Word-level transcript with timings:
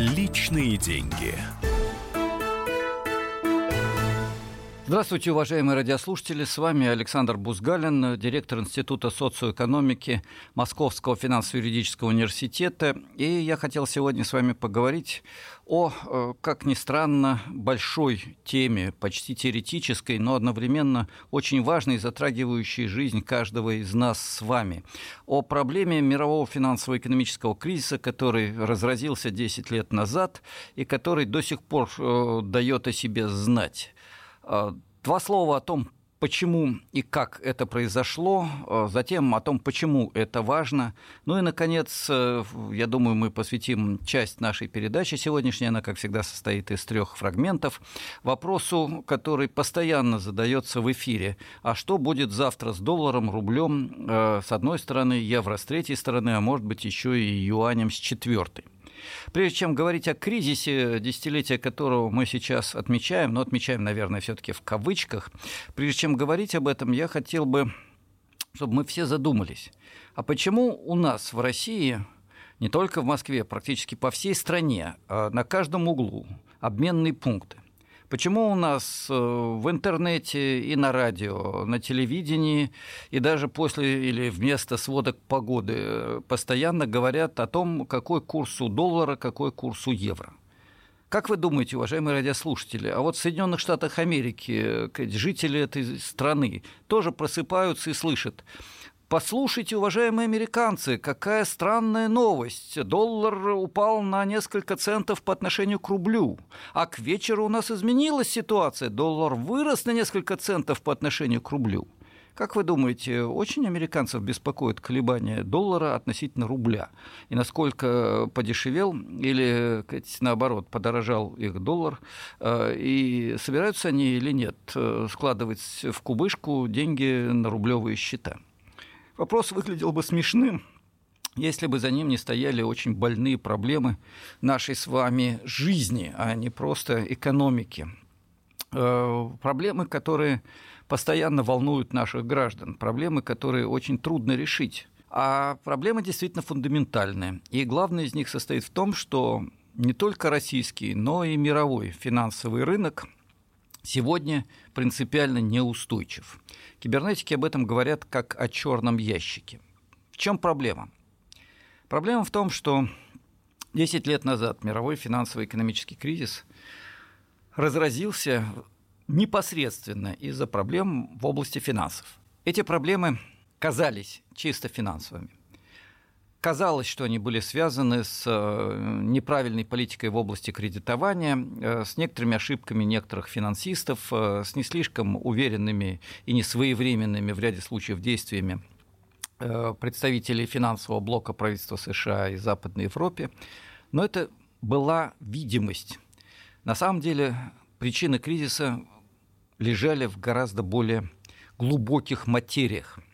Личные 0.00 0.78
деньги. 0.78 1.34
Здравствуйте, 4.90 5.30
уважаемые 5.30 5.76
радиослушатели. 5.76 6.42
С 6.42 6.58
вами 6.58 6.88
Александр 6.88 7.36
Бузгалин, 7.36 8.18
директор 8.18 8.58
Института 8.58 9.10
социоэкономики 9.10 10.20
Московского 10.56 11.14
финансово-юридического 11.14 12.08
университета. 12.08 12.96
И 13.16 13.24
я 13.24 13.56
хотел 13.56 13.86
сегодня 13.86 14.24
с 14.24 14.32
вами 14.32 14.52
поговорить 14.52 15.22
о, 15.64 15.92
э, 15.92 16.32
как 16.40 16.64
ни 16.64 16.74
странно, 16.74 17.40
большой 17.46 18.36
теме, 18.42 18.90
почти 18.90 19.36
теоретической, 19.36 20.18
но 20.18 20.34
одновременно 20.34 21.06
очень 21.30 21.62
важной, 21.62 21.98
затрагивающей 21.98 22.88
жизнь 22.88 23.22
каждого 23.22 23.80
из 23.80 23.94
нас 23.94 24.20
с 24.20 24.42
вами. 24.42 24.82
О 25.24 25.42
проблеме 25.42 26.00
мирового 26.00 26.48
финансово-экономического 26.48 27.54
кризиса, 27.54 27.98
который 27.98 28.58
разразился 28.58 29.30
10 29.30 29.70
лет 29.70 29.92
назад 29.92 30.42
и 30.74 30.84
который 30.84 31.26
до 31.26 31.42
сих 31.42 31.62
пор 31.62 31.88
э, 31.96 32.40
дает 32.42 32.88
о 32.88 32.92
себе 32.92 33.28
знать. 33.28 33.94
Э, 34.42 34.72
два 35.02 35.20
слова 35.20 35.56
о 35.56 35.60
том, 35.60 35.88
почему 36.18 36.76
и 36.92 37.02
как 37.02 37.40
это 37.42 37.66
произошло, 37.66 38.46
э, 38.66 38.88
затем 38.90 39.34
о 39.34 39.40
том, 39.40 39.58
почему 39.58 40.10
это 40.14 40.42
важно. 40.42 40.94
Ну 41.24 41.38
и, 41.38 41.40
наконец, 41.40 42.06
э, 42.10 42.44
я 42.72 42.86
думаю, 42.86 43.16
мы 43.16 43.30
посвятим 43.30 43.98
часть 44.04 44.40
нашей 44.40 44.68
передачи 44.68 45.14
сегодняшней, 45.14 45.68
она, 45.68 45.82
как 45.82 45.96
всегда, 45.96 46.22
состоит 46.22 46.70
из 46.70 46.84
трех 46.84 47.16
фрагментов, 47.16 47.80
вопросу, 48.22 49.02
который 49.06 49.48
постоянно 49.48 50.18
задается 50.18 50.80
в 50.80 50.90
эфире. 50.92 51.36
А 51.62 51.74
что 51.74 51.98
будет 51.98 52.32
завтра 52.32 52.72
с 52.72 52.78
долларом, 52.78 53.30
рублем, 53.30 54.06
с 54.46 54.52
одной 54.52 54.78
стороны, 54.78 55.14
евро 55.14 55.56
с 55.56 55.64
третьей 55.64 55.96
стороны, 55.96 56.30
а 56.30 56.40
может 56.40 56.66
быть 56.66 56.84
еще 56.84 57.18
и 57.18 57.44
юанем 57.44 57.90
с 57.90 57.94
четвертой? 57.94 58.64
Прежде 59.32 59.58
чем 59.58 59.74
говорить 59.74 60.08
о 60.08 60.14
кризисе, 60.14 61.00
десятилетия 61.00 61.58
которого 61.58 62.10
мы 62.10 62.26
сейчас 62.26 62.74
отмечаем, 62.74 63.32
но 63.32 63.40
отмечаем, 63.40 63.84
наверное, 63.84 64.20
все-таки 64.20 64.52
в 64.52 64.62
кавычках, 64.62 65.30
прежде 65.74 66.00
чем 66.00 66.16
говорить 66.16 66.54
об 66.54 66.68
этом, 66.68 66.92
я 66.92 67.08
хотел 67.08 67.46
бы, 67.46 67.72
чтобы 68.54 68.74
мы 68.74 68.84
все 68.84 69.06
задумались, 69.06 69.70
а 70.14 70.22
почему 70.22 70.80
у 70.84 70.94
нас 70.94 71.32
в 71.32 71.40
России, 71.40 72.04
не 72.58 72.68
только 72.68 73.00
в 73.00 73.04
Москве, 73.04 73.44
практически 73.44 73.94
по 73.94 74.10
всей 74.10 74.34
стране, 74.34 74.96
а 75.08 75.30
на 75.30 75.44
каждом 75.44 75.88
углу 75.88 76.26
обменные 76.60 77.14
пункты? 77.14 77.58
Почему 78.10 78.50
у 78.50 78.56
нас 78.56 79.06
э, 79.08 79.14
в 79.14 79.70
интернете 79.70 80.58
и 80.58 80.74
на 80.74 80.90
радио, 80.90 81.64
на 81.64 81.78
телевидении 81.78 82.72
и 83.12 83.20
даже 83.20 83.46
после 83.46 84.08
или 84.08 84.30
вместо 84.30 84.76
сводок 84.76 85.16
погоды 85.28 85.74
э, 85.76 86.20
постоянно 86.26 86.88
говорят 86.88 87.38
о 87.38 87.46
том, 87.46 87.86
какой 87.86 88.20
курс 88.20 88.60
у 88.60 88.68
доллара, 88.68 89.14
какой 89.14 89.52
курс 89.52 89.86
у 89.86 89.92
евро? 89.92 90.32
Как 91.08 91.28
вы 91.28 91.36
думаете, 91.36 91.76
уважаемые 91.76 92.16
радиослушатели, 92.16 92.88
а 92.88 92.98
вот 92.98 93.14
в 93.14 93.20
Соединенных 93.20 93.60
Штатах 93.60 94.00
Америки 94.00 94.90
э, 94.92 95.08
жители 95.08 95.60
этой 95.60 96.00
страны 96.00 96.64
тоже 96.88 97.12
просыпаются 97.12 97.90
и 97.90 97.94
слышат, 97.94 98.44
Послушайте, 99.10 99.76
уважаемые 99.76 100.26
американцы, 100.26 100.96
какая 100.96 101.44
странная 101.44 102.06
новость. 102.06 102.80
Доллар 102.84 103.48
упал 103.48 104.02
на 104.02 104.24
несколько 104.24 104.76
центов 104.76 105.24
по 105.24 105.32
отношению 105.32 105.80
к 105.80 105.88
рублю. 105.88 106.38
А 106.74 106.86
к 106.86 107.00
вечеру 107.00 107.46
у 107.46 107.48
нас 107.48 107.72
изменилась 107.72 108.28
ситуация. 108.28 108.88
Доллар 108.88 109.34
вырос 109.34 109.84
на 109.84 109.90
несколько 109.90 110.36
центов 110.36 110.80
по 110.80 110.92
отношению 110.92 111.40
к 111.40 111.50
рублю. 111.50 111.88
Как 112.36 112.54
вы 112.54 112.62
думаете, 112.62 113.24
очень 113.24 113.66
американцев 113.66 114.22
беспокоит 114.22 114.80
колебания 114.80 115.42
доллара 115.42 115.96
относительно 115.96 116.46
рубля? 116.46 116.90
И 117.30 117.34
насколько 117.34 118.28
подешевел 118.32 118.92
или, 118.94 119.84
наоборот, 120.20 120.68
подорожал 120.68 121.34
их 121.34 121.58
доллар? 121.58 121.98
Э, 122.38 122.76
и 122.76 123.34
собираются 123.40 123.88
они 123.88 124.10
или 124.10 124.30
нет 124.30 124.56
э, 124.76 125.08
складывать 125.10 125.84
в 125.90 126.00
кубышку 126.00 126.68
деньги 126.68 127.26
на 127.28 127.50
рублевые 127.50 127.96
счета? 127.96 128.36
Вопрос 129.20 129.52
выглядел 129.52 129.92
бы 129.92 130.02
смешным, 130.02 130.62
если 131.36 131.66
бы 131.66 131.78
за 131.78 131.90
ним 131.90 132.08
не 132.08 132.16
стояли 132.16 132.62
очень 132.62 132.94
больные 132.94 133.36
проблемы 133.36 133.98
нашей 134.40 134.74
с 134.74 134.86
вами 134.86 135.40
жизни, 135.44 136.14
а 136.16 136.34
не 136.34 136.48
просто 136.48 137.04
экономики. 137.04 137.86
Э, 138.72 139.28
проблемы, 139.42 139.84
которые 139.84 140.42
постоянно 140.88 141.42
волнуют 141.42 141.92
наших 141.92 142.24
граждан, 142.24 142.76
проблемы, 142.76 143.20
которые 143.20 143.68
очень 143.68 143.98
трудно 143.98 144.32
решить. 144.32 144.88
А 145.10 145.58
проблемы 145.64 146.02
действительно 146.02 146.40
фундаментальные. 146.40 147.42
И 147.50 147.66
главное 147.66 148.04
из 148.04 148.14
них 148.14 148.26
состоит 148.30 148.64
в 148.64 148.70
том, 148.70 148.94
что 148.94 149.44
не 149.74 149.92
только 149.92 150.30
российский, 150.30 150.94
но 150.94 151.24
и 151.24 151.36
мировой 151.36 151.90
финансовый 151.90 152.64
рынок 152.64 153.06
сегодня 153.82 154.44
принципиально 154.74 155.38
неустойчив. 155.38 156.40
Кибернетики 156.78 157.34
об 157.34 157.44
этом 157.44 157.64
говорят 157.64 158.04
как 158.04 158.40
о 158.40 158.48
черном 158.48 158.98
ящике. 158.98 159.60
В 160.10 160.16
чем 160.16 160.38
проблема? 160.38 160.90
Проблема 161.88 162.24
в 162.24 162.30
том, 162.30 162.50
что 162.50 162.88
10 163.74 164.06
лет 164.06 164.24
назад 164.24 164.64
мировой 164.64 164.96
финансово-экономический 164.96 165.96
кризис 165.96 166.44
разразился 167.56 168.44
непосредственно 169.08 170.12
из-за 170.12 170.46
проблем 170.46 171.18
в 171.18 171.26
области 171.26 171.58
финансов. 171.58 172.18
Эти 172.44 172.62
проблемы 172.62 173.18
казались 173.58 174.22
чисто 174.34 174.68
финансовыми. 174.68 175.39
Казалось, 176.40 176.86
что 176.86 177.04
они 177.04 177.18
были 177.18 177.38
связаны 177.40 178.02
с 178.02 178.22
э, 178.26 179.00
неправильной 179.02 179.66
политикой 179.66 180.08
в 180.08 180.16
области 180.16 180.50
кредитования, 180.50 181.36
э, 181.36 181.84
с 181.84 181.98
некоторыми 181.98 182.36
ошибками 182.36 182.82
некоторых 182.84 183.28
финансистов, 183.28 184.10
э, 184.10 184.42
с 184.42 184.56
не 184.56 184.62
слишком 184.62 185.16
уверенными 185.16 186.00
и 186.24 186.32
несвоевременными 186.32 187.32
в 187.32 187.38
ряде 187.38 187.60
случаев 187.60 188.00
действиями 188.00 188.62
представителей 189.80 190.44
финансового 190.44 191.00
блока 191.00 191.32
правительства 191.32 191.76
США 191.76 192.28
и 192.28 192.36
Западной 192.36 192.84
Европе. 192.84 193.30
Но 193.90 194.04
это 194.04 194.28
была 194.60 195.14
видимость. 195.18 195.98
На 196.64 196.74
самом 196.74 197.00
деле 197.00 197.34
причины 197.78 198.18
кризиса 198.18 198.82
лежали 199.58 200.04
в 200.04 200.20
гораздо 200.20 200.62
более 200.62 201.08
глубоких 201.56 202.26
материях– 202.26 202.98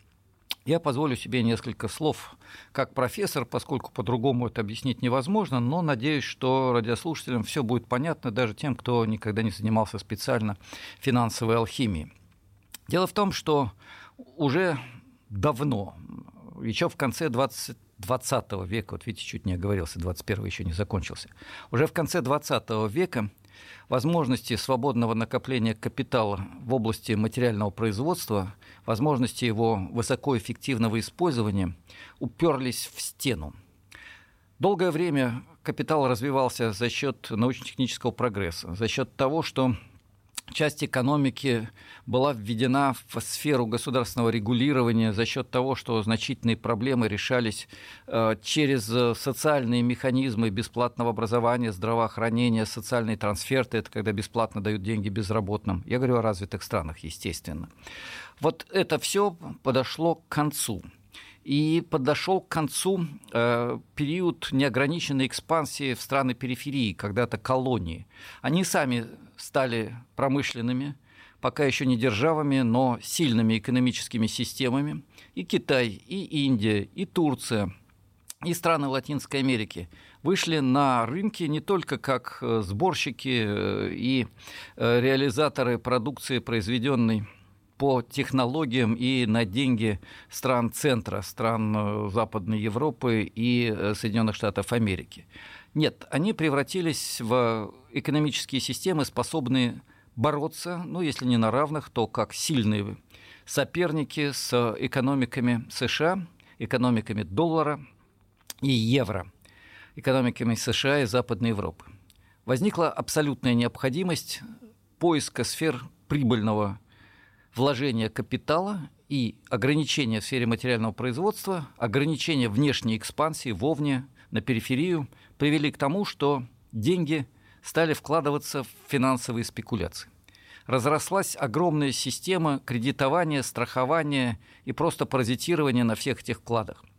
я 0.67 0.81
позволю 0.81 1.15
себе 1.15 1.43
несколько 1.43 1.87
слов 1.87 2.35
как 2.73 2.93
профессор, 2.93 3.45
поскольку 3.45 3.89
по-другому 3.91 4.47
это 4.47 4.59
объяснить 4.59 5.01
невозможно, 5.01 5.61
но 5.61 5.81
надеюсь, 5.81 6.25
что 6.25 6.73
радиослушателям 6.73 7.43
все 7.43 7.63
будет 7.63 7.87
понятно, 7.87 8.31
даже 8.31 8.53
тем, 8.53 8.75
кто 8.75 9.05
никогда 9.05 9.43
не 9.43 9.51
занимался 9.51 9.97
специально 9.97 10.57
финансовой 10.99 11.55
алхимией. 11.55 12.11
Дело 12.89 13.07
в 13.07 13.13
том, 13.13 13.31
что 13.31 13.71
уже 14.17 14.77
давно, 15.29 15.95
еще 16.61 16.89
в 16.89 16.97
конце 16.97 17.29
20 17.29 17.77
20 17.99 18.67
века, 18.67 18.93
вот 18.93 19.07
видите, 19.07 19.25
чуть 19.25 19.45
не 19.45 19.53
оговорился, 19.53 19.99
21 19.99 20.45
еще 20.45 20.63
не 20.63 20.73
закончился, 20.73 21.29
уже 21.71 21.87
в 21.87 21.93
конце 21.93 22.21
20 22.21 22.69
века 22.91 23.29
возможности 23.89 24.55
свободного 24.55 25.13
накопления 25.13 25.73
капитала 25.73 26.45
в 26.61 26.73
области 26.73 27.13
материального 27.13 27.69
производства, 27.69 28.53
возможности 28.85 29.45
его 29.45 29.87
высокоэффективного 29.91 30.99
использования 30.99 31.75
уперлись 32.19 32.89
в 32.93 33.01
стену. 33.01 33.53
Долгое 34.59 34.91
время 34.91 35.43
капитал 35.61 36.07
развивался 36.07 36.71
за 36.71 36.89
счет 36.89 37.27
научно-технического 37.29 38.11
прогресса, 38.11 38.73
за 38.73 38.87
счет 38.87 39.15
того, 39.15 39.43
что 39.43 39.75
часть 40.53 40.83
экономики 40.83 41.69
была 42.05 42.33
введена 42.33 42.93
в 43.07 43.19
сферу 43.21 43.65
государственного 43.65 44.29
регулирования 44.29 45.13
за 45.13 45.25
счет 45.25 45.49
того, 45.49 45.75
что 45.75 46.01
значительные 46.01 46.57
проблемы 46.57 47.07
решались 47.07 47.67
э, 48.07 48.35
через 48.41 48.85
социальные 49.17 49.81
механизмы 49.81 50.49
бесплатного 50.49 51.11
образования, 51.11 51.71
здравоохранения, 51.71 52.65
социальные 52.65 53.17
трансферты, 53.17 53.77
это 53.77 53.91
когда 53.91 54.11
бесплатно 54.11 54.61
дают 54.61 54.83
деньги 54.83 55.09
безработным. 55.09 55.83
Я 55.85 55.97
говорю 55.97 56.17
о 56.17 56.21
развитых 56.21 56.63
странах, 56.63 56.99
естественно. 56.99 57.69
Вот 58.39 58.65
это 58.71 58.99
все 58.99 59.35
подошло 59.63 60.15
к 60.15 60.27
концу. 60.27 60.81
И 61.47 61.81
подошел 61.89 62.41
к 62.41 62.49
концу 62.49 63.07
э, 63.31 63.79
период 63.95 64.49
неограниченной 64.51 65.27
экспансии 65.27 65.93
в 65.93 66.01
страны 66.01 66.33
периферии, 66.33 66.91
когда-то 66.91 67.37
колонии. 67.37 68.05
Они 68.41 68.65
сами 68.65 69.05
стали 69.37 69.95
промышленными, 70.17 70.95
пока 71.39 71.63
еще 71.63 71.85
не 71.85 71.95
державами, 71.95 72.59
но 72.63 72.99
сильными 73.01 73.59
экономическими 73.59 74.27
системами. 74.27 75.05
И 75.35 75.45
Китай, 75.45 75.87
и 75.87 76.45
Индия, 76.45 76.81
и 76.81 77.05
Турция, 77.05 77.73
и 78.43 78.53
страны 78.53 78.89
Латинской 78.89 79.39
Америки 79.39 79.87
вышли 80.23 80.59
на 80.59 81.05
рынки 81.05 81.43
не 81.43 81.61
только 81.61 81.97
как 81.97 82.39
э, 82.41 82.61
сборщики 82.61 83.45
э, 83.47 83.89
и 83.93 84.27
э, 84.75 84.99
реализаторы 84.99 85.79
продукции, 85.79 86.39
произведенной 86.39 87.25
по 87.77 88.01
технологиям 88.01 88.95
и 88.95 89.25
на 89.25 89.45
деньги 89.45 89.99
стран 90.29 90.71
центра, 90.71 91.21
стран 91.21 91.75
э, 91.75 92.09
Западной 92.11 92.59
Европы 92.59 93.23
и 93.23 93.73
э, 93.75 93.93
Соединенных 93.95 94.35
Штатов 94.35 94.73
Америки. 94.73 95.27
Нет, 95.73 96.05
они 96.09 96.33
превратились 96.33 97.21
в 97.21 97.73
экономические 97.91 98.61
системы, 98.61 99.05
способные 99.05 99.81
бороться, 100.15 100.83
ну, 100.85 101.01
если 101.01 101.25
не 101.25 101.37
на 101.37 101.51
равных, 101.51 101.89
то 101.89 102.07
как 102.07 102.33
сильные 102.33 102.97
соперники 103.45 104.31
с 104.31 104.75
экономиками 104.79 105.65
США, 105.69 106.27
экономиками 106.59 107.23
доллара 107.23 107.79
и 108.61 108.71
евро, 108.71 109.31
экономиками 109.95 110.55
США 110.55 111.01
и 111.01 111.05
Западной 111.05 111.49
Европы. 111.49 111.85
Возникла 112.45 112.89
абсолютная 112.89 113.53
необходимость 113.53 114.41
поиска 114.99 115.43
сфер 115.43 115.83
прибыльного 116.07 116.79
вложения 117.57 118.09
капитала 118.09 118.89
и 119.09 119.35
ограничения 119.49 120.19
в 120.19 120.23
сфере 120.23 120.45
материального 120.45 120.91
производства, 120.91 121.67
ограничения 121.77 122.49
внешней 122.49 122.97
экспансии 122.97 123.51
вовне, 123.51 124.07
на 124.31 124.41
периферию, 124.41 125.07
привели 125.37 125.71
к 125.71 125.77
тому, 125.77 126.03
что 126.03 126.43
деньги 126.71 127.25
стали 127.63 127.93
вкладываться 127.93 128.63
в 128.63 128.67
финансовые 128.87 129.45
спекуляции. 129.45 130.09
Разрослась 130.65 131.37
огромная 131.39 131.93
система 131.93 132.59
кредитования, 132.65 133.41
страхования 133.41 134.37
и 134.65 134.73
просто 134.73 135.05
паразитирования 135.05 135.85
на 135.85 135.95
всех 135.95 136.21
этих 136.21 136.37
вкладах– 136.39 136.83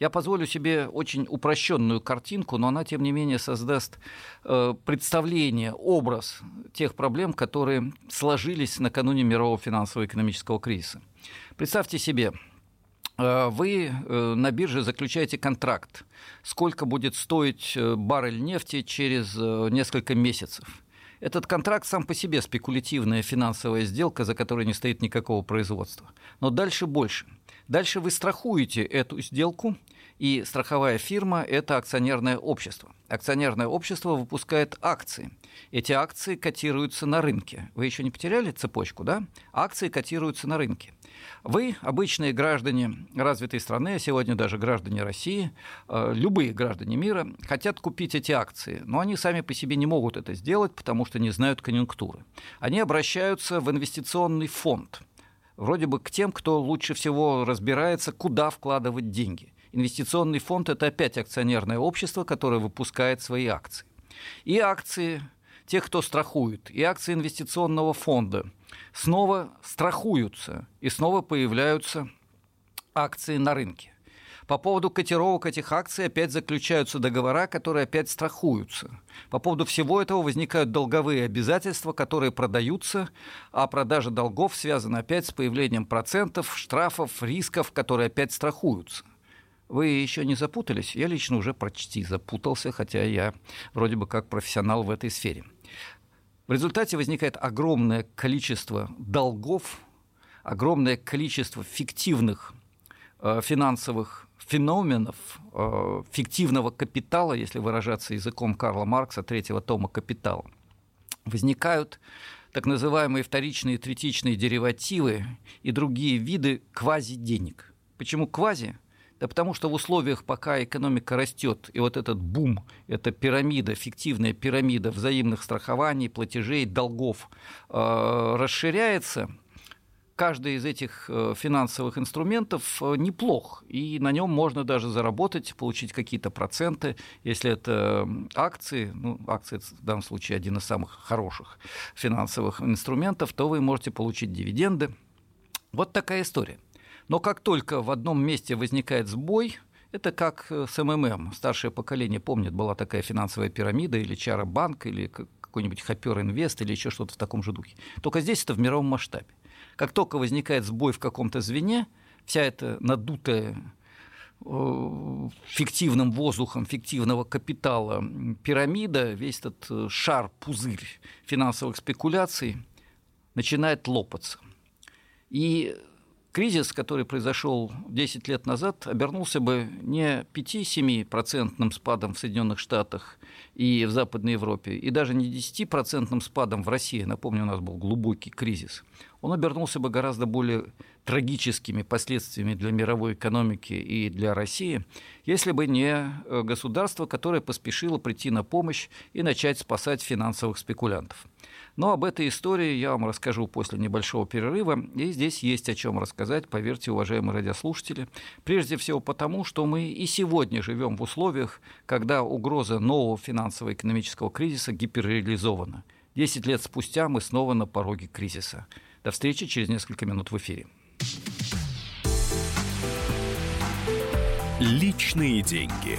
я 0.00 0.08
позволю 0.08 0.46
себе 0.46 0.88
очень 0.88 1.26
упрощенную 1.28 2.00
картинку, 2.00 2.56
но 2.56 2.68
она, 2.68 2.84
тем 2.84 3.02
не 3.02 3.12
менее, 3.12 3.38
создаст 3.38 3.98
э, 4.44 4.74
представление, 4.86 5.74
образ 5.74 6.40
тех 6.72 6.94
проблем, 6.94 7.34
которые 7.34 7.92
сложились 8.08 8.80
накануне 8.80 9.22
мирового 9.22 9.58
финансово-экономического 9.58 10.58
кризиса. 10.58 11.02
Представьте 11.56 11.98
себе, 11.98 12.32
э, 13.18 13.48
вы 13.50 13.90
э, 13.92 14.34
на 14.34 14.50
бирже 14.50 14.82
заключаете 14.82 15.36
контракт, 15.36 16.06
сколько 16.42 16.86
будет 16.86 17.14
стоить 17.14 17.76
баррель 17.76 18.42
нефти 18.42 18.80
через 18.80 19.36
несколько 19.36 20.14
месяцев. 20.14 20.82
Этот 21.20 21.46
контракт 21.46 21.86
сам 21.86 22.04
по 22.04 22.14
себе 22.14 22.40
спекулятивная 22.40 23.20
финансовая 23.20 23.84
сделка, 23.84 24.24
за 24.24 24.34
которой 24.34 24.64
не 24.64 24.72
стоит 24.72 25.02
никакого 25.02 25.42
производства. 25.42 26.10
Но 26.40 26.48
дальше 26.48 26.86
больше. 26.86 27.26
Дальше 27.70 28.00
вы 28.00 28.10
страхуете 28.10 28.82
эту 28.82 29.20
сделку, 29.20 29.76
и 30.18 30.42
страховая 30.44 30.98
фирма– 30.98 31.42
это 31.48 31.76
акционерное 31.76 32.36
общество. 32.36 32.92
Акционерное 33.06 33.68
общество 33.68 34.16
выпускает 34.16 34.76
акции. 34.82 35.30
Эти 35.70 35.92
акции 35.92 36.34
котируются 36.34 37.06
на 37.06 37.22
рынке. 37.22 37.70
Вы 37.76 37.86
еще 37.86 38.02
не 38.02 38.10
потеряли 38.10 38.50
цепочку, 38.50 39.04
да? 39.04 39.22
Акции 39.52 39.88
котируются 39.88 40.48
на 40.48 40.58
рынке. 40.58 40.92
Вы, 41.44 41.76
обычные 41.80 42.32
граждане 42.32 43.06
развитой 43.14 43.60
страны, 43.60 43.94
а 43.94 43.98
сегодня 44.00 44.34
даже 44.34 44.58
граждане 44.58 45.04
России, 45.04 45.52
э, 45.88 46.12
любые 46.12 46.52
граждане 46.52 46.96
мира, 46.96 47.28
хотят 47.46 47.78
купить 47.78 48.16
эти 48.16 48.32
акции, 48.32 48.82
но 48.84 48.98
они 48.98 49.16
сами 49.16 49.42
по 49.42 49.54
себе 49.54 49.76
не 49.76 49.86
могут 49.86 50.16
это 50.16 50.34
сделать, 50.34 50.74
потому 50.74 51.04
что 51.04 51.20
не 51.20 51.30
знают 51.30 51.62
конъюнктуры. 51.62 52.24
Они 52.58 52.80
обращаются 52.80 53.60
в 53.60 53.70
инвестиционный 53.70 54.48
фонд, 54.48 55.02
вроде 55.60 55.86
бы 55.86 56.00
к 56.00 56.10
тем, 56.10 56.32
кто 56.32 56.60
лучше 56.60 56.94
всего 56.94 57.44
разбирается, 57.44 58.10
куда 58.10 58.50
вкладывать 58.50 59.10
деньги– 59.10 59.52
Инвестиционный 59.72 60.40
фонд– 60.40 60.68
это 60.68 60.86
опять 60.86 61.16
акционерное 61.16 61.78
общество, 61.78 62.24
которое 62.24 62.58
выпускает 62.58 63.22
свои 63.22 63.46
акции. 63.46 63.86
И 64.44 64.58
акции 64.58 65.22
тех, 65.66 65.86
кто 65.86 66.02
страхует, 66.02 66.70
и 66.70 66.82
акции 66.82 67.14
инвестиционного 67.14 67.92
фонда 67.92 68.46
снова 68.92 69.52
страхуются, 69.62 70.66
и 70.80 70.88
снова 70.88 71.22
появляются 71.22 72.08
акции 72.94 73.36
на 73.36 73.54
рынке. 73.54 73.89
По 74.50 74.58
поводу 74.58 74.90
котировок 74.90 75.46
этих 75.46 75.70
акций 75.70 76.06
опять 76.06 76.32
заключаются 76.32 76.98
договора, 76.98 77.46
которые 77.46 77.84
опять 77.84 78.10
страхуются. 78.10 78.90
По 79.30 79.38
поводу 79.38 79.64
всего 79.64 80.02
этого 80.02 80.22
возникают 80.22 80.72
долговые 80.72 81.24
обязательства, 81.24 81.92
которые 81.92 82.32
продаются, 82.32 83.10
а 83.52 83.68
продажа 83.68 84.10
долгов 84.10 84.56
связана 84.56 84.98
опять 84.98 85.26
с 85.26 85.30
появлением 85.30 85.86
процентов, 85.86 86.58
штрафов, 86.58 87.22
рисков, 87.22 87.70
которые 87.70 88.08
опять 88.08 88.32
страхуются. 88.32 89.04
Вы 89.68 89.86
еще 89.86 90.24
не 90.24 90.34
запутались? 90.34 90.96
Я 90.96 91.06
лично 91.06 91.36
уже 91.36 91.54
почти 91.54 92.02
запутался, 92.02 92.72
хотя 92.72 93.04
я 93.04 93.34
вроде 93.72 93.94
бы 93.94 94.08
как 94.08 94.28
профессионал 94.28 94.82
в 94.82 94.90
этой 94.90 95.10
сфере. 95.10 95.44
В 96.48 96.52
результате 96.52 96.96
возникает 96.96 97.36
огромное 97.40 98.04
количество 98.16 98.90
долгов, 98.98 99.78
огромное 100.42 100.96
количество 100.96 101.62
фиктивных 101.62 102.52
э, 103.20 103.42
финансовых 103.44 104.26
феноменов, 104.50 105.16
э, 105.52 106.02
фиктивного 106.10 106.70
капитала, 106.70 107.34
если 107.34 107.60
выражаться 107.60 108.14
языком 108.14 108.54
Карла 108.54 108.84
Маркса, 108.84 109.22
третьего 109.22 109.60
тома 109.60 109.88
«Капитала». 109.88 110.44
Возникают 111.24 112.00
так 112.52 112.66
называемые 112.66 113.22
вторичные 113.22 113.76
и 113.76 113.78
третичные 113.78 114.34
деривативы 114.34 115.24
и 115.62 115.70
другие 115.70 116.18
виды 116.18 116.62
квази-денег. 116.72 117.72
Почему 117.96 118.26
квази? 118.26 118.76
Да 119.20 119.28
потому 119.28 119.54
что 119.54 119.68
в 119.68 119.74
условиях, 119.74 120.24
пока 120.24 120.60
экономика 120.64 121.16
растет, 121.16 121.70
и 121.72 121.78
вот 121.78 121.96
этот 121.96 122.20
бум, 122.20 122.66
эта 122.88 123.12
пирамида, 123.12 123.76
фиктивная 123.76 124.32
пирамида 124.32 124.90
взаимных 124.90 125.44
страхований, 125.44 126.08
платежей, 126.08 126.64
долгов 126.64 127.28
э, 127.68 128.36
расширяется, 128.36 129.30
каждый 130.20 130.56
из 130.56 130.66
этих 130.66 131.08
э, 131.08 131.32
финансовых 131.34 131.96
инструментов 131.96 132.82
э, 132.82 132.96
неплох, 132.98 133.64
и 133.68 133.98
на 134.00 134.12
нем 134.12 134.28
можно 134.28 134.64
даже 134.64 134.90
заработать, 134.90 135.54
получить 135.54 135.94
какие-то 135.94 136.30
проценты. 136.30 136.96
Если 137.24 137.50
это 137.50 138.06
акции, 138.34 138.92
ну, 138.94 139.18
акции 139.26 139.56
в 139.56 139.82
данном 139.82 140.02
случае 140.02 140.36
один 140.36 140.58
из 140.58 140.64
самых 140.64 140.90
хороших 140.90 141.58
финансовых 141.94 142.60
инструментов, 142.60 143.32
то 143.32 143.48
вы 143.48 143.62
можете 143.62 143.90
получить 143.92 144.30
дивиденды. 144.30 144.90
Вот 145.72 145.94
такая 145.94 146.20
история. 146.20 146.58
Но 147.08 147.18
как 147.18 147.40
только 147.40 147.80
в 147.80 147.90
одном 147.90 148.22
месте 148.22 148.56
возникает 148.56 149.08
сбой, 149.08 149.56
это 149.90 150.12
как 150.12 150.48
э, 150.50 150.66
с 150.68 150.84
МММ. 150.84 151.32
Старшее 151.32 151.70
поколение 151.70 152.20
помнит, 152.20 152.52
была 152.52 152.74
такая 152.74 153.00
финансовая 153.00 153.48
пирамида 153.48 153.96
или 153.96 154.14
Чара 154.14 154.44
банк, 154.44 154.84
или 154.84 155.06
какой-нибудь 155.40 155.80
Хопер 155.80 156.20
Инвест, 156.20 156.60
или 156.60 156.72
еще 156.72 156.90
что-то 156.90 157.14
в 157.14 157.16
таком 157.16 157.42
же 157.42 157.52
духе. 157.52 157.74
Только 158.02 158.20
здесь 158.20 158.44
это 158.44 158.52
в 158.52 158.58
мировом 158.60 158.84
масштабе. 158.84 159.26
Как 159.76 159.92
только 159.92 160.18
возникает 160.18 160.64
сбой 160.64 160.92
в 160.92 160.98
каком-то 160.98 161.40
звене, 161.40 161.86
вся 162.26 162.42
эта 162.42 162.76
надутая 162.80 163.56
э, 164.44 165.28
фиктивным 165.46 166.12
воздухом 166.12 166.66
фиктивного 166.66 167.24
капитала 167.24 168.04
пирамида, 168.42 169.12
весь 169.12 169.40
этот 169.40 169.66
э, 169.70 169.88
шар, 169.88 170.30
пузырь 170.40 171.00
финансовых 171.26 171.76
спекуляций 171.76 172.56
начинает 173.34 173.88
лопаться. 173.88 174.38
И 175.30 175.76
кризис, 176.32 176.72
который 176.72 177.04
произошел 177.04 177.72
10 177.88 178.28
лет 178.28 178.46
назад, 178.46 178.86
обернулся 178.86 179.40
бы 179.40 179.68
не 179.82 180.26
5-7% 180.32 181.72
спадом 181.72 182.14
в 182.14 182.18
Соединенных 182.18 182.58
Штатах 182.58 183.18
и 183.54 183.84
в 183.84 183.90
Западной 183.90 184.32
Европе, 184.32 184.74
и 184.74 184.90
даже 184.90 185.14
не 185.14 185.30
10% 185.30 186.20
спадом 186.20 186.62
в 186.62 186.68
России. 186.68 187.02
Напомню, 187.02 187.42
у 187.42 187.46
нас 187.46 187.60
был 187.60 187.76
глубокий 187.76 188.30
кризис. 188.30 188.84
Он 189.20 189.32
обернулся 189.32 189.78
бы 189.80 189.90
гораздо 189.90 190.26
более 190.26 190.66
трагическими 191.04 191.82
последствиями 191.82 192.54
для 192.54 192.70
мировой 192.70 193.14
экономики 193.14 193.72
и 193.72 194.10
для 194.10 194.34
России, 194.34 194.84
если 195.24 195.52
бы 195.52 195.66
не 195.66 195.92
э, 195.92 196.42
государство, 196.42 197.06
которое 197.06 197.40
поспешило 197.40 197.98
прийти 197.98 198.30
на 198.30 198.44
помощь 198.44 198.88
и 199.12 199.22
начать 199.22 199.58
спасать 199.58 200.02
финансовых 200.02 200.58
спекулянтов. 200.58 201.26
Но 201.76 201.92
об 201.92 202.04
этой 202.04 202.28
истории 202.28 202.74
я 202.74 202.92
вам 202.92 203.06
расскажу 203.06 203.46
после 203.46 203.78
небольшого 203.78 204.26
перерыва. 204.26 204.78
И 204.94 205.12
здесь 205.12 205.42
есть 205.42 205.68
о 205.68 205.74
чем 205.74 205.98
рассказать, 205.98 206.48
поверьте, 206.48 206.90
уважаемые 206.92 207.34
радиослушатели. 207.34 208.08
Прежде 208.44 208.76
всего 208.76 209.00
потому, 209.00 209.44
что 209.44 209.66
мы 209.66 209.84
и 209.84 210.06
сегодня 210.06 210.62
живем 210.62 210.96
в 210.96 211.02
условиях, 211.02 211.60
когда 211.86 212.22
угроза 212.22 212.78
нового 212.78 213.16
финансово-экономического 213.16 214.30
кризиса 214.30 214.72
гиперреализована. 214.72 215.84
Десять 216.14 216.46
лет 216.46 216.62
спустя 216.62 217.08
мы 217.08 217.20
снова 217.20 217.54
на 217.54 217.66
пороге 217.66 218.08
кризиса. 218.08 218.66
До 219.04 219.10
встречи 219.10 219.46
через 219.46 219.68
несколько 219.68 220.06
минут 220.06 220.30
в 220.30 220.36
эфире. 220.36 220.66
Личные 224.60 225.40
деньги. 225.40 225.98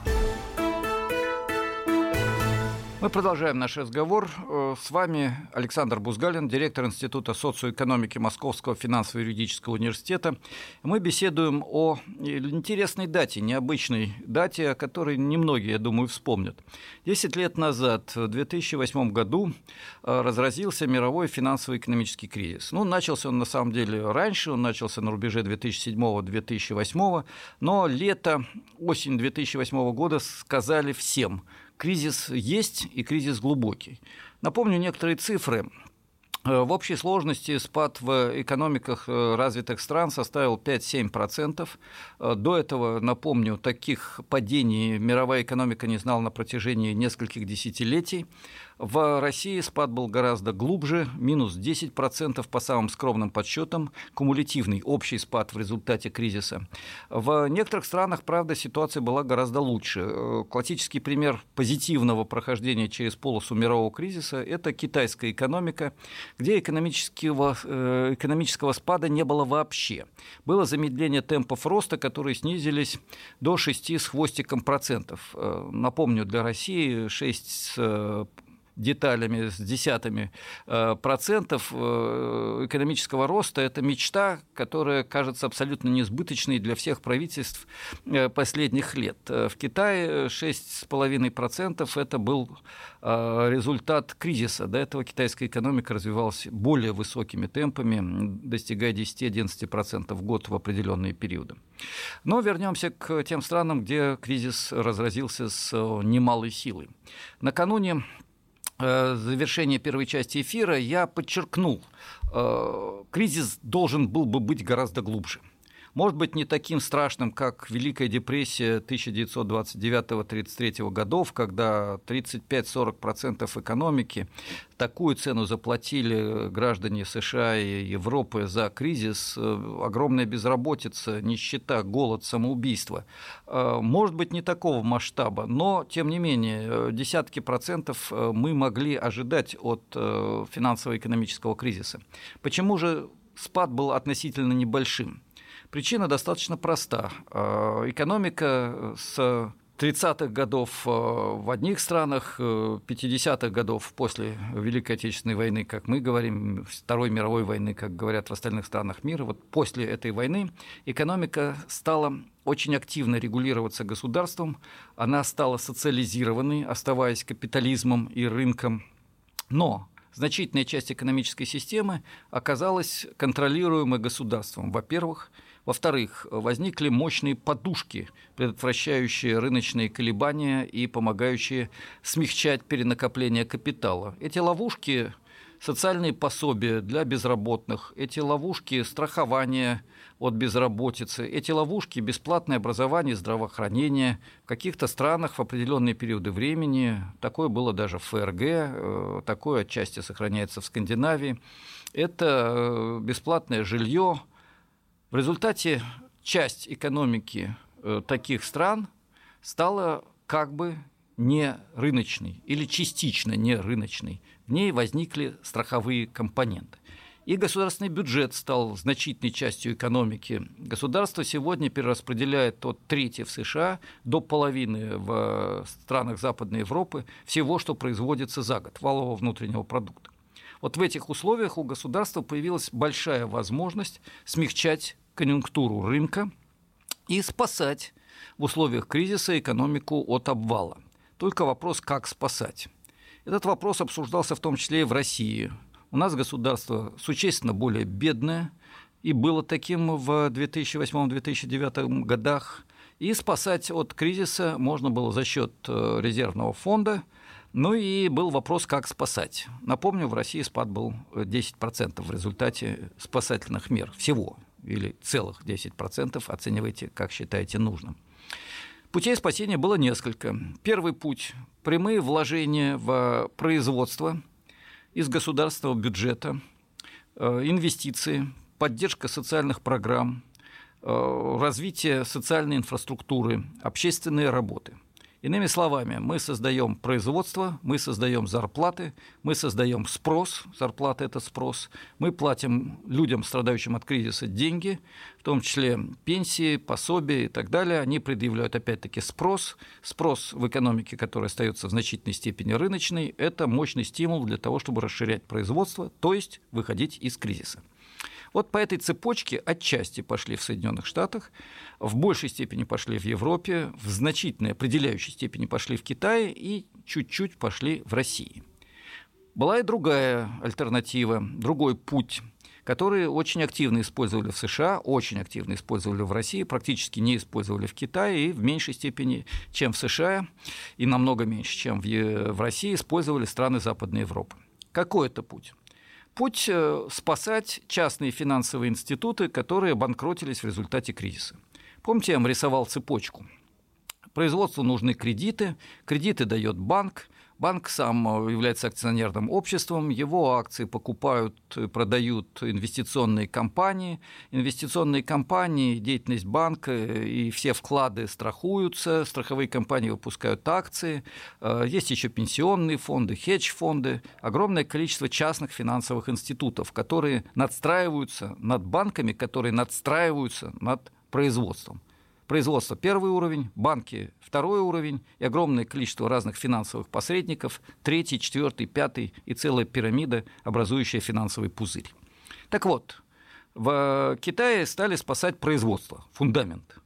Мы 3.01 3.09
продолжаем 3.09 3.57
наш 3.57 3.77
разговор. 3.77 4.29
Э, 4.47 4.75
с 4.79 4.91
вами 4.91 5.35
Александр 5.53 5.99
Бузгалин, 5.99 6.47
директор 6.47 6.85
Института 6.85 7.33
социоэкономики 7.33 8.19
Московского 8.19 8.75
финансово-юридического 8.75 9.73
университета. 9.73 10.35
Мы 10.83 10.99
беседуем 10.99 11.63
о 11.65 11.97
интересной 12.19 13.07
дате, 13.07 13.41
необычной 13.41 14.13
дате, 14.23 14.69
о 14.69 14.75
которой 14.75 15.17
немногие, 15.17 15.71
я 15.71 15.79
думаю, 15.79 16.09
вспомнят. 16.09 16.59
Десять 17.03 17.35
лет 17.35 17.57
назад, 17.57 18.15
в 18.15 18.27
2008 18.27 19.11
году, 19.11 19.51
э, 20.03 20.21
разразился 20.21 20.85
мировой 20.85 21.25
финансово-экономический 21.25 22.27
кризис. 22.27 22.71
Ну, 22.71 22.83
начался 22.83 23.29
он, 23.29 23.39
на 23.39 23.45
самом 23.45 23.71
деле, 23.71 24.11
раньше, 24.11 24.51
он 24.51 24.61
начался 24.61 25.01
на 25.01 25.09
рубеже 25.09 25.41
2007-2008, 25.41 27.23
но 27.61 27.87
лето, 27.87 28.45
осень 28.79 29.17
2008 29.17 29.91
года 29.91 30.19
сказали 30.19 30.91
всем– 30.93 31.41
кризис 31.81 32.29
есть 32.29 32.87
и 32.93 33.01
кризис 33.01 33.39
глубокий. 33.39 33.99
Напомню 34.43 34.77
некоторые 34.77 35.15
цифры. 35.15 35.67
Э, 36.43 36.61
в 36.63 36.71
общей 36.71 36.95
сложности 36.95 37.57
спад 37.59 38.01
в 38.01 38.41
экономиках 38.41 39.07
э, 39.07 39.35
развитых 39.35 39.79
стран 39.79 40.09
составил 40.09 40.57
5-7%. 40.57 41.69
Э, 42.19 42.35
до 42.35 42.57
этого, 42.57 42.99
напомню, 42.99 43.57
таких 43.57 44.19
падений 44.27 44.97
мировая 44.97 45.43
экономика 45.43 45.85
не 45.85 45.97
знала 45.97 46.19
на 46.21 46.31
протяжении 46.31 46.93
нескольких 46.93 47.45
десятилетий. 47.45 48.25
В 48.79 49.21
России 49.21 49.59
спад 49.59 49.91
был 49.91 50.07
гораздо 50.07 50.53
глубже, 50.53 51.07
минус 51.15 51.55
10% 51.55 52.43
по 52.49 52.59
самым 52.59 52.89
скромным 52.89 53.29
подсчетам, 53.29 53.91
кумулятивный 54.15 54.81
общий 54.83 55.19
спад 55.19 55.53
в 55.53 55.57
результате 55.59 56.09
кризиса. 56.09 56.67
В 57.11 57.47
некоторых 57.47 57.85
странах, 57.85 58.23
правда, 58.23 58.55
ситуация 58.55 59.01
была 59.01 59.21
гораздо 59.21 59.59
лучше. 59.59 60.43
Классический 60.49 60.99
пример 60.99 61.43
позитивного 61.53 62.23
прохождения 62.23 62.89
через 62.89 63.15
полосу 63.15 63.53
мирового 63.53 63.91
кризиса– 63.91 64.37
это 64.41 64.73
китайская 64.73 65.29
экономика, 65.29 65.93
где 66.41 66.59
экономического, 66.59 67.55
э, 67.63 68.13
экономического 68.13 68.73
спада 68.73 69.07
не 69.07 69.23
было 69.23 69.45
вообще. 69.45 70.05
Было 70.45 70.65
замедление 70.65 71.21
темпов 71.21 71.65
роста, 71.65 71.97
которые 71.97 72.35
снизились 72.35 72.99
до 73.39 73.57
6 73.57 73.91
с 73.91 74.07
хвостиком 74.07 74.61
процентов. 74.61 75.35
Э, 75.35 75.69
напомню, 75.71 76.25
для 76.25 76.43
России 76.43 77.07
6 77.07 77.49
с 77.49 78.27
деталями, 78.75 79.49
с 79.49 79.57
десятыми 79.57 80.31
э, 80.67 80.95
процентов 81.01 81.71
э, 81.73 82.65
экономического 82.65 83.27
роста, 83.27 83.61
это 83.61 83.81
мечта, 83.81 84.39
которая 84.53 85.03
кажется 85.03 85.45
абсолютно 85.45 85.89
несбыточной 85.89 86.59
для 86.59 86.75
всех 86.75 87.01
правительств 87.01 87.67
э, 88.05 88.29
последних 88.29 88.95
лет. 88.95 89.17
В 89.27 89.51
Китае 89.57 90.27
6,5% 90.27 92.01
это 92.01 92.17
был 92.17 92.57
результат 93.01 94.13
кризиса. 94.13 94.67
До 94.67 94.77
этого 94.77 95.03
китайская 95.03 95.47
экономика 95.47 95.95
развивалась 95.95 96.47
более 96.51 96.93
высокими 96.93 97.47
темпами, 97.47 97.99
достигая 98.43 98.93
10-11% 98.93 100.13
в 100.13 100.21
год 100.21 100.49
в 100.49 100.53
определенные 100.53 101.13
периоды. 101.13 101.55
Но 102.23 102.41
вернемся 102.41 102.91
к 102.91 103.23
тем 103.23 103.41
странам, 103.41 103.81
где 103.81 104.17
кризис 104.21 104.71
разразился 104.71 105.49
с 105.49 105.75
немалой 106.03 106.51
силой. 106.51 106.89
Накануне 107.41 108.03
завершения 108.81 109.79
первой 109.79 110.05
части 110.05 110.41
эфира 110.41 110.77
я 110.77 111.07
подчеркнул, 111.07 111.83
э, 112.33 113.03
кризис 113.11 113.59
должен 113.61 114.07
был 114.07 114.25
бы 114.25 114.39
быть 114.39 114.63
гораздо 114.63 115.01
глубже 115.01 115.39
может 115.93 116.17
быть, 116.17 116.35
не 116.35 116.45
таким 116.45 116.79
страшным, 116.79 117.31
как 117.31 117.69
Великая 117.69 118.07
депрессия 118.07 118.79
1929-33 118.79 120.89
годов, 120.89 121.33
когда 121.33 121.99
35-40% 122.07 123.59
экономики 123.59 124.27
такую 124.77 125.15
цену 125.15 125.45
заплатили 125.45 126.47
граждане 126.49 127.05
США 127.05 127.57
и 127.57 127.83
Европы 127.83 128.47
за 128.47 128.69
кризис, 128.69 129.37
огромная 129.37 130.25
безработица, 130.25 131.21
нищета, 131.21 131.83
голод, 131.83 132.23
самоубийство. 132.23 133.05
Э, 133.47 133.79
может 133.81 134.15
быть, 134.15 134.33
не 134.33 134.41
такого 134.41 134.81
масштаба, 134.81 135.45
но, 135.45 135.85
тем 135.89 136.09
не 136.09 136.19
менее, 136.19 136.91
десятки 136.91 137.39
процентов 137.39 138.11
э, 138.11 138.31
мы 138.33 138.53
могли 138.53 138.95
ожидать 138.95 139.55
от 139.59 139.83
э, 139.95 140.45
финансово-экономического 140.49 141.55
кризиса. 141.55 141.99
Почему 142.41 142.77
же 142.77 143.09
спад 143.35 143.71
был 143.71 143.91
относительно 143.91 144.53
небольшим? 144.53 145.21
Причина 145.71 146.09
достаточно 146.09 146.57
проста. 146.57 147.11
Э, 147.31 147.85
экономика 147.87 148.93
с 148.97 149.17
30-х 149.77 150.27
годов 150.27 150.85
э, 150.85 150.89
в 150.89 151.49
одних 151.49 151.79
странах, 151.79 152.35
50-х 152.39 153.47
э, 153.47 153.49
годов 153.49 153.93
после 153.93 154.37
Великой 154.53 154.97
Отечественной 154.97 155.35
войны, 155.35 155.63
как 155.63 155.87
мы 155.87 156.01
говорим, 156.01 156.65
Второй 156.69 157.09
мировой 157.09 157.45
войны, 157.45 157.73
как 157.73 157.95
говорят 157.95 158.29
в 158.29 158.33
остальных 158.33 158.65
странах 158.65 159.05
мира, 159.05 159.23
вот 159.23 159.49
после 159.49 159.85
этой 159.85 160.11
войны 160.11 160.51
экономика 160.85 161.55
стала 161.69 162.19
очень 162.43 162.75
активно 162.75 163.15
регулироваться 163.15 163.85
государством, 163.85 164.57
она 164.97 165.23
стала 165.23 165.55
социализированной, 165.55 166.65
оставаясь 166.65 167.23
капитализмом 167.23 168.07
и 168.07 168.25
рынком. 168.25 168.83
Но 169.49 169.87
значительная 170.13 170.65
часть 170.65 170.91
экономической 170.91 171.45
системы 171.45 172.03
оказалась 172.29 173.07
контролируемой 173.17 173.99
государством. 173.99 174.71
Во-первых, 174.71 175.31
во-вторых, 175.65 176.25
возникли 176.31 176.89
мощные 176.89 177.35
подушки, 177.35 178.09
предотвращающие 178.35 179.37
рыночные 179.37 179.89
колебания 179.89 180.63
и 180.63 180.87
помогающие 180.87 181.69
смягчать 182.01 182.63
перенакопление 182.63 183.45
капитала. 183.45 184.15
Эти 184.19 184.39
ловушки 184.39 185.13
социальные 185.61 186.13
пособия 186.13 186.81
для 186.81 187.03
безработных, 187.03 187.93
эти 187.95 188.19
ловушки 188.19 188.81
страхования 188.81 189.83
от 190.17 190.33
безработицы, 190.33 191.27
эти 191.27 191.51
ловушки 191.51 191.99
бесплатное 191.99 192.57
образование, 192.57 193.15
здравоохранение. 193.15 194.19
В 194.43 194.47
каких-то 194.47 194.87
странах 194.87 195.37
в 195.37 195.41
определенные 195.41 195.93
периоды 195.93 196.31
времени, 196.31 196.97
такое 197.19 197.47
было 197.47 197.73
даже 197.73 197.99
в 197.99 198.03
ФРГ, 198.03 198.41
э, 198.41 199.21
такое 199.23 199.61
отчасти 199.61 199.99
сохраняется 199.99 200.61
в 200.61 200.65
Скандинавии, 200.65 201.39
это 201.93 202.55
э, 202.55 202.99
бесплатное 203.03 203.63
жилье, 203.63 204.21
в 205.11 205.15
результате 205.15 205.83
часть 206.23 206.67
экономики 206.67 207.55
э, 207.83 208.01
таких 208.07 208.43
стран 208.43 208.87
стала 209.41 210.05
как 210.25 210.53
бы 210.53 210.75
не 211.17 211.55
рыночной 211.75 212.41
или 212.45 212.65
частично 212.65 213.33
не 213.33 213.55
рыночной. 213.55 214.21
В 214.51 214.53
ней 214.53 214.73
возникли 214.73 215.37
страховые 215.43 216.07
компоненты. 216.07 216.77
И 217.25 217.37
государственный 217.37 217.87
бюджет 217.87 218.33
стал 218.33 218.75
значительной 218.75 219.31
частью 219.31 219.75
экономики. 219.75 220.45
Государство 220.57 221.23
сегодня 221.23 221.69
перераспределяет 221.69 222.65
от 222.65 222.77
трети 222.85 223.23
в 223.23 223.31
США 223.31 223.79
до 224.03 224.19
половины 224.19 224.97
в 224.97 225.65
странах 225.83 226.19
Западной 226.19 226.59
Европы 226.59 227.05
всего, 227.23 227.59
что 227.59 227.75
производится 227.75 228.41
за 228.41 228.59
год, 228.59 228.81
валового 228.81 229.15
внутреннего 229.15 229.63
продукта. 229.63 230.11
Вот 230.59 230.75
в 230.75 230.81
этих 230.81 231.07
условиях 231.07 231.57
у 231.57 231.63
государства 231.63 232.21
появилась 232.21 232.71
большая 232.73 233.27
возможность 233.27 234.01
смягчать 234.25 234.97
конъюнктуру 235.15 235.83
рынка 235.83 236.29
и 237.07 237.21
спасать 237.21 237.93
в 238.37 238.43
условиях 238.43 238.85
кризиса 238.85 239.39
экономику 239.39 240.03
от 240.07 240.27
обвала. 240.27 240.77
Только 241.17 241.45
вопрос, 241.45 241.79
как 241.79 242.05
спасать. 242.05 242.67
Этот 243.23 243.45
вопрос 243.45 243.81
обсуждался 243.81 244.35
в 244.35 244.39
том 244.39 244.55
числе 244.55 244.81
и 244.81 244.83
в 244.83 244.91
России. 244.91 245.51
У 245.91 245.97
нас 245.97 246.15
государство 246.15 246.93
существенно 246.97 247.53
более 247.53 247.83
бедное, 247.83 248.51
и 249.03 249.13
было 249.13 249.43
таким 249.43 249.95
в 249.95 250.29
2008-2009 250.29 252.01
годах. 252.01 252.65
И 252.97 253.13
спасать 253.13 253.69
от 253.69 253.93
кризиса 253.93 254.55
можно 254.57 254.89
было 254.89 255.11
за 255.11 255.23
счет 255.23 255.53
э, 255.67 255.99
резервного 256.01 256.53
фонда. 256.53 257.03
Ну 257.53 257.73
и 257.73 258.07
был 258.07 258.29
вопрос, 258.29 258.65
как 258.65 258.87
спасать. 258.87 259.47
Напомню, 259.61 260.07
в 260.07 260.13
России 260.13 260.41
спад 260.41 260.69
был 260.69 260.93
10% 261.13 262.01
в 262.01 262.11
результате 262.11 262.91
спасательных 262.97 263.69
мер 263.69 263.91
всего 263.97 264.37
или 264.63 264.95
целых 265.01 265.43
10%, 265.43 266.23
оценивайте, 266.27 266.89
как 266.93 267.11
считаете 267.11 267.59
нужным. 267.59 267.97
Путей 268.91 269.15
спасения 269.15 269.55
было 269.55 269.75
несколько. 269.75 270.35
Первый 270.63 270.91
путь– 270.91 271.33
прямые 271.63 272.01
вложения 272.01 272.75
в 272.75 273.31
производство 273.37 274.21
из 274.93 275.07
государственного 275.07 275.75
бюджета, 275.75 276.41
э, 277.15 277.25
инвестиции, 277.45 278.27
поддержка 278.57 279.07
социальных 279.07 279.61
программ, 279.61 280.23
э, 280.81 281.37
развитие 281.39 282.03
социальной 282.03 282.57
инфраструктуры, 282.57 283.45
общественные 283.63 284.29
работы. 284.29 284.73
Иными 285.21 285.45
словами, 285.45 285.97
мы 285.99 286.17
создаем 286.17 286.75
производство, 286.75 287.59
мы 287.61 287.77
создаем 287.77 288.25
зарплаты, 288.25 288.91
мы 289.21 289.35
создаем 289.35 289.85
спрос, 289.85 290.45
зарплата– 290.57 291.03
это 291.05 291.19
спрос, 291.19 291.69
мы 291.99 292.11
платим 292.11 292.79
людям, 292.87 293.23
страдающим 293.23 293.75
от 293.75 293.85
кризиса, 293.85 294.25
деньги, 294.25 294.79
в 295.19 295.23
том 295.23 295.41
числе 295.41 295.79
пенсии, 296.05 296.57
пособия 296.57 297.25
и 297.25 297.27
так 297.27 297.51
далее. 297.51 297.81
Они 297.81 297.99
предъявляют 297.99 298.55
опять-таки 298.55 298.99
спрос. 298.99 299.57
Спрос 299.83 300.33
в 300.33 300.47
экономике, 300.47 300.97
который 300.97 301.27
остается 301.27 301.67
в 301.67 301.69
значительной 301.69 302.13
степени 302.13 302.53
рыночный, 302.53 303.13
это 303.19 303.45
мощный 303.45 303.83
стимул 303.83 304.25
для 304.25 304.37
того, 304.37 304.57
чтобы 304.57 304.81
расширять 304.81 305.21
производство, 305.21 305.91
то 305.99 306.15
есть 306.15 306.41
выходить 306.51 306.97
из 306.99 307.17
кризиса. 307.17 307.61
Вот 308.33 308.51
по 308.51 308.57
этой 308.57 308.77
цепочке 308.77 309.37
отчасти 309.37 310.01
пошли 310.01 310.35
в 310.35 310.41
Соединенных 310.41 310.85
Штатах, 310.85 311.31
в 311.79 311.95
большей 311.95 312.29
степени 312.29 312.63
пошли 312.63 312.97
в 312.97 313.03
Европе, 313.03 313.71
в 313.81 313.89
значительной 313.89 314.51
определяющей 314.51 315.11
степени 315.11 315.45
пошли 315.45 315.75
в 315.75 315.83
Китае 315.83 316.31
и 316.31 316.65
чуть-чуть 316.85 317.37
пошли 317.37 317.83
в 317.85 317.93
России. 317.93 318.43
Была 319.35 319.59
и 319.59 319.63
другая 319.63 320.29
альтернатива, 320.41 321.21
другой 321.21 321.75
путь 321.75 322.21
который 322.63 323.07
очень 323.07 323.41
активно 323.41 323.81
использовали 323.81 324.29
в 324.29 324.37
США, 324.37 324.79
очень 324.79 325.19
активно 325.19 325.55
использовали 325.55 326.03
в 326.03 326.11
России, 326.11 326.43
практически 326.43 326.99
не 326.99 327.17
использовали 327.17 327.65
в 327.65 327.73
Китае 327.73 328.27
и 328.27 328.31
в 328.31 328.43
меньшей 328.43 328.73
степени, 328.73 329.25
чем 329.51 329.73
в 329.73 329.77
США, 329.77 330.27
и 330.77 330.85
намного 330.85 331.25
меньше, 331.25 331.57
чем 331.57 331.81
в 331.81 332.39
России, 332.39 332.75
использовали 332.75 333.25
страны 333.25 333.59
Западной 333.59 334.01
Европы. 334.01 334.35
Какой 334.71 335.07
это 335.07 335.23
путь? 335.23 335.53
Путь 336.13 336.49
э, 336.49 336.87
спасать 336.91 337.61
частные 337.67 338.11
финансовые 338.11 338.69
институты, 338.69 339.29
которые 339.29 339.75
банкротились 339.75 340.43
в 340.43 340.45
результате 340.45 340.91
кризиса. 340.93 341.35
Помните, 341.81 342.11
я 342.11 342.17
вам 342.17 342.27
рисовал 342.27 342.65
цепочку. 342.65 343.25
Производству 344.13 344.63
нужны 344.63 344.93
кредиты, 344.93 345.55
кредиты 345.85 346.25
дает 346.25 346.57
банк, 346.57 347.07
Банк 347.41 347.69
сам 347.69 348.27
э, 348.27 348.31
является 348.31 348.67
акционерным 348.67 349.31
обществом, 349.31 349.89
его 349.89 350.35
акции 350.35 350.65
покупают, 350.65 351.35
продают 351.73 352.43
инвестиционные 352.43 353.27
компании. 353.27 353.99
Инвестиционные 354.29 355.01
компании, 355.01 355.79
деятельность 355.79 356.25
банка 356.25 356.71
и 356.71 357.31
все 357.31 357.53
вклады 357.53 358.05
страхуются, 358.05 359.05
страховые 359.05 359.47
компании 359.47 359.89
выпускают 359.89 360.47
акции, 360.47 361.03
э, 361.39 361.65
есть 361.67 361.89
еще 361.89 362.09
пенсионные 362.09 362.77
фонды, 362.77 363.15
хедж-фонды, 363.15 364.03
огромное 364.21 364.63
количество 364.63 365.09
частных 365.09 365.51
финансовых 365.51 366.09
институтов, 366.09 366.71
которые 366.71 367.23
надстраиваются 367.33 368.35
над 368.37 368.63
банками, 368.63 369.13
которые 369.13 369.51
надстраиваются 369.51 370.53
над 370.59 370.91
производством 371.09 371.81
производство 372.31 372.77
первый 372.77 373.11
уровень, 373.11 373.49
банки 373.55 374.13
второй 374.21 374.61
уровень 374.61 375.03
и 375.19 375.25
огромное 375.25 375.65
количество 375.65 376.07
разных 376.07 376.37
финансовых 376.37 376.87
посредников, 376.87 377.61
третий, 377.83 378.21
четвертый, 378.21 378.67
пятый 378.67 379.13
и 379.25 379.33
целая 379.33 379.65
пирамида, 379.65 380.23
образующая 380.45 381.01
финансовый 381.01 381.49
пузырь. 381.49 381.93
Так 382.47 382.65
вот, 382.65 383.03
в 383.53 384.17
Китае 384.21 384.65
стали 384.65 384.95
спасать 384.95 385.41
производство, 385.41 386.05
фундамент. 386.13 386.77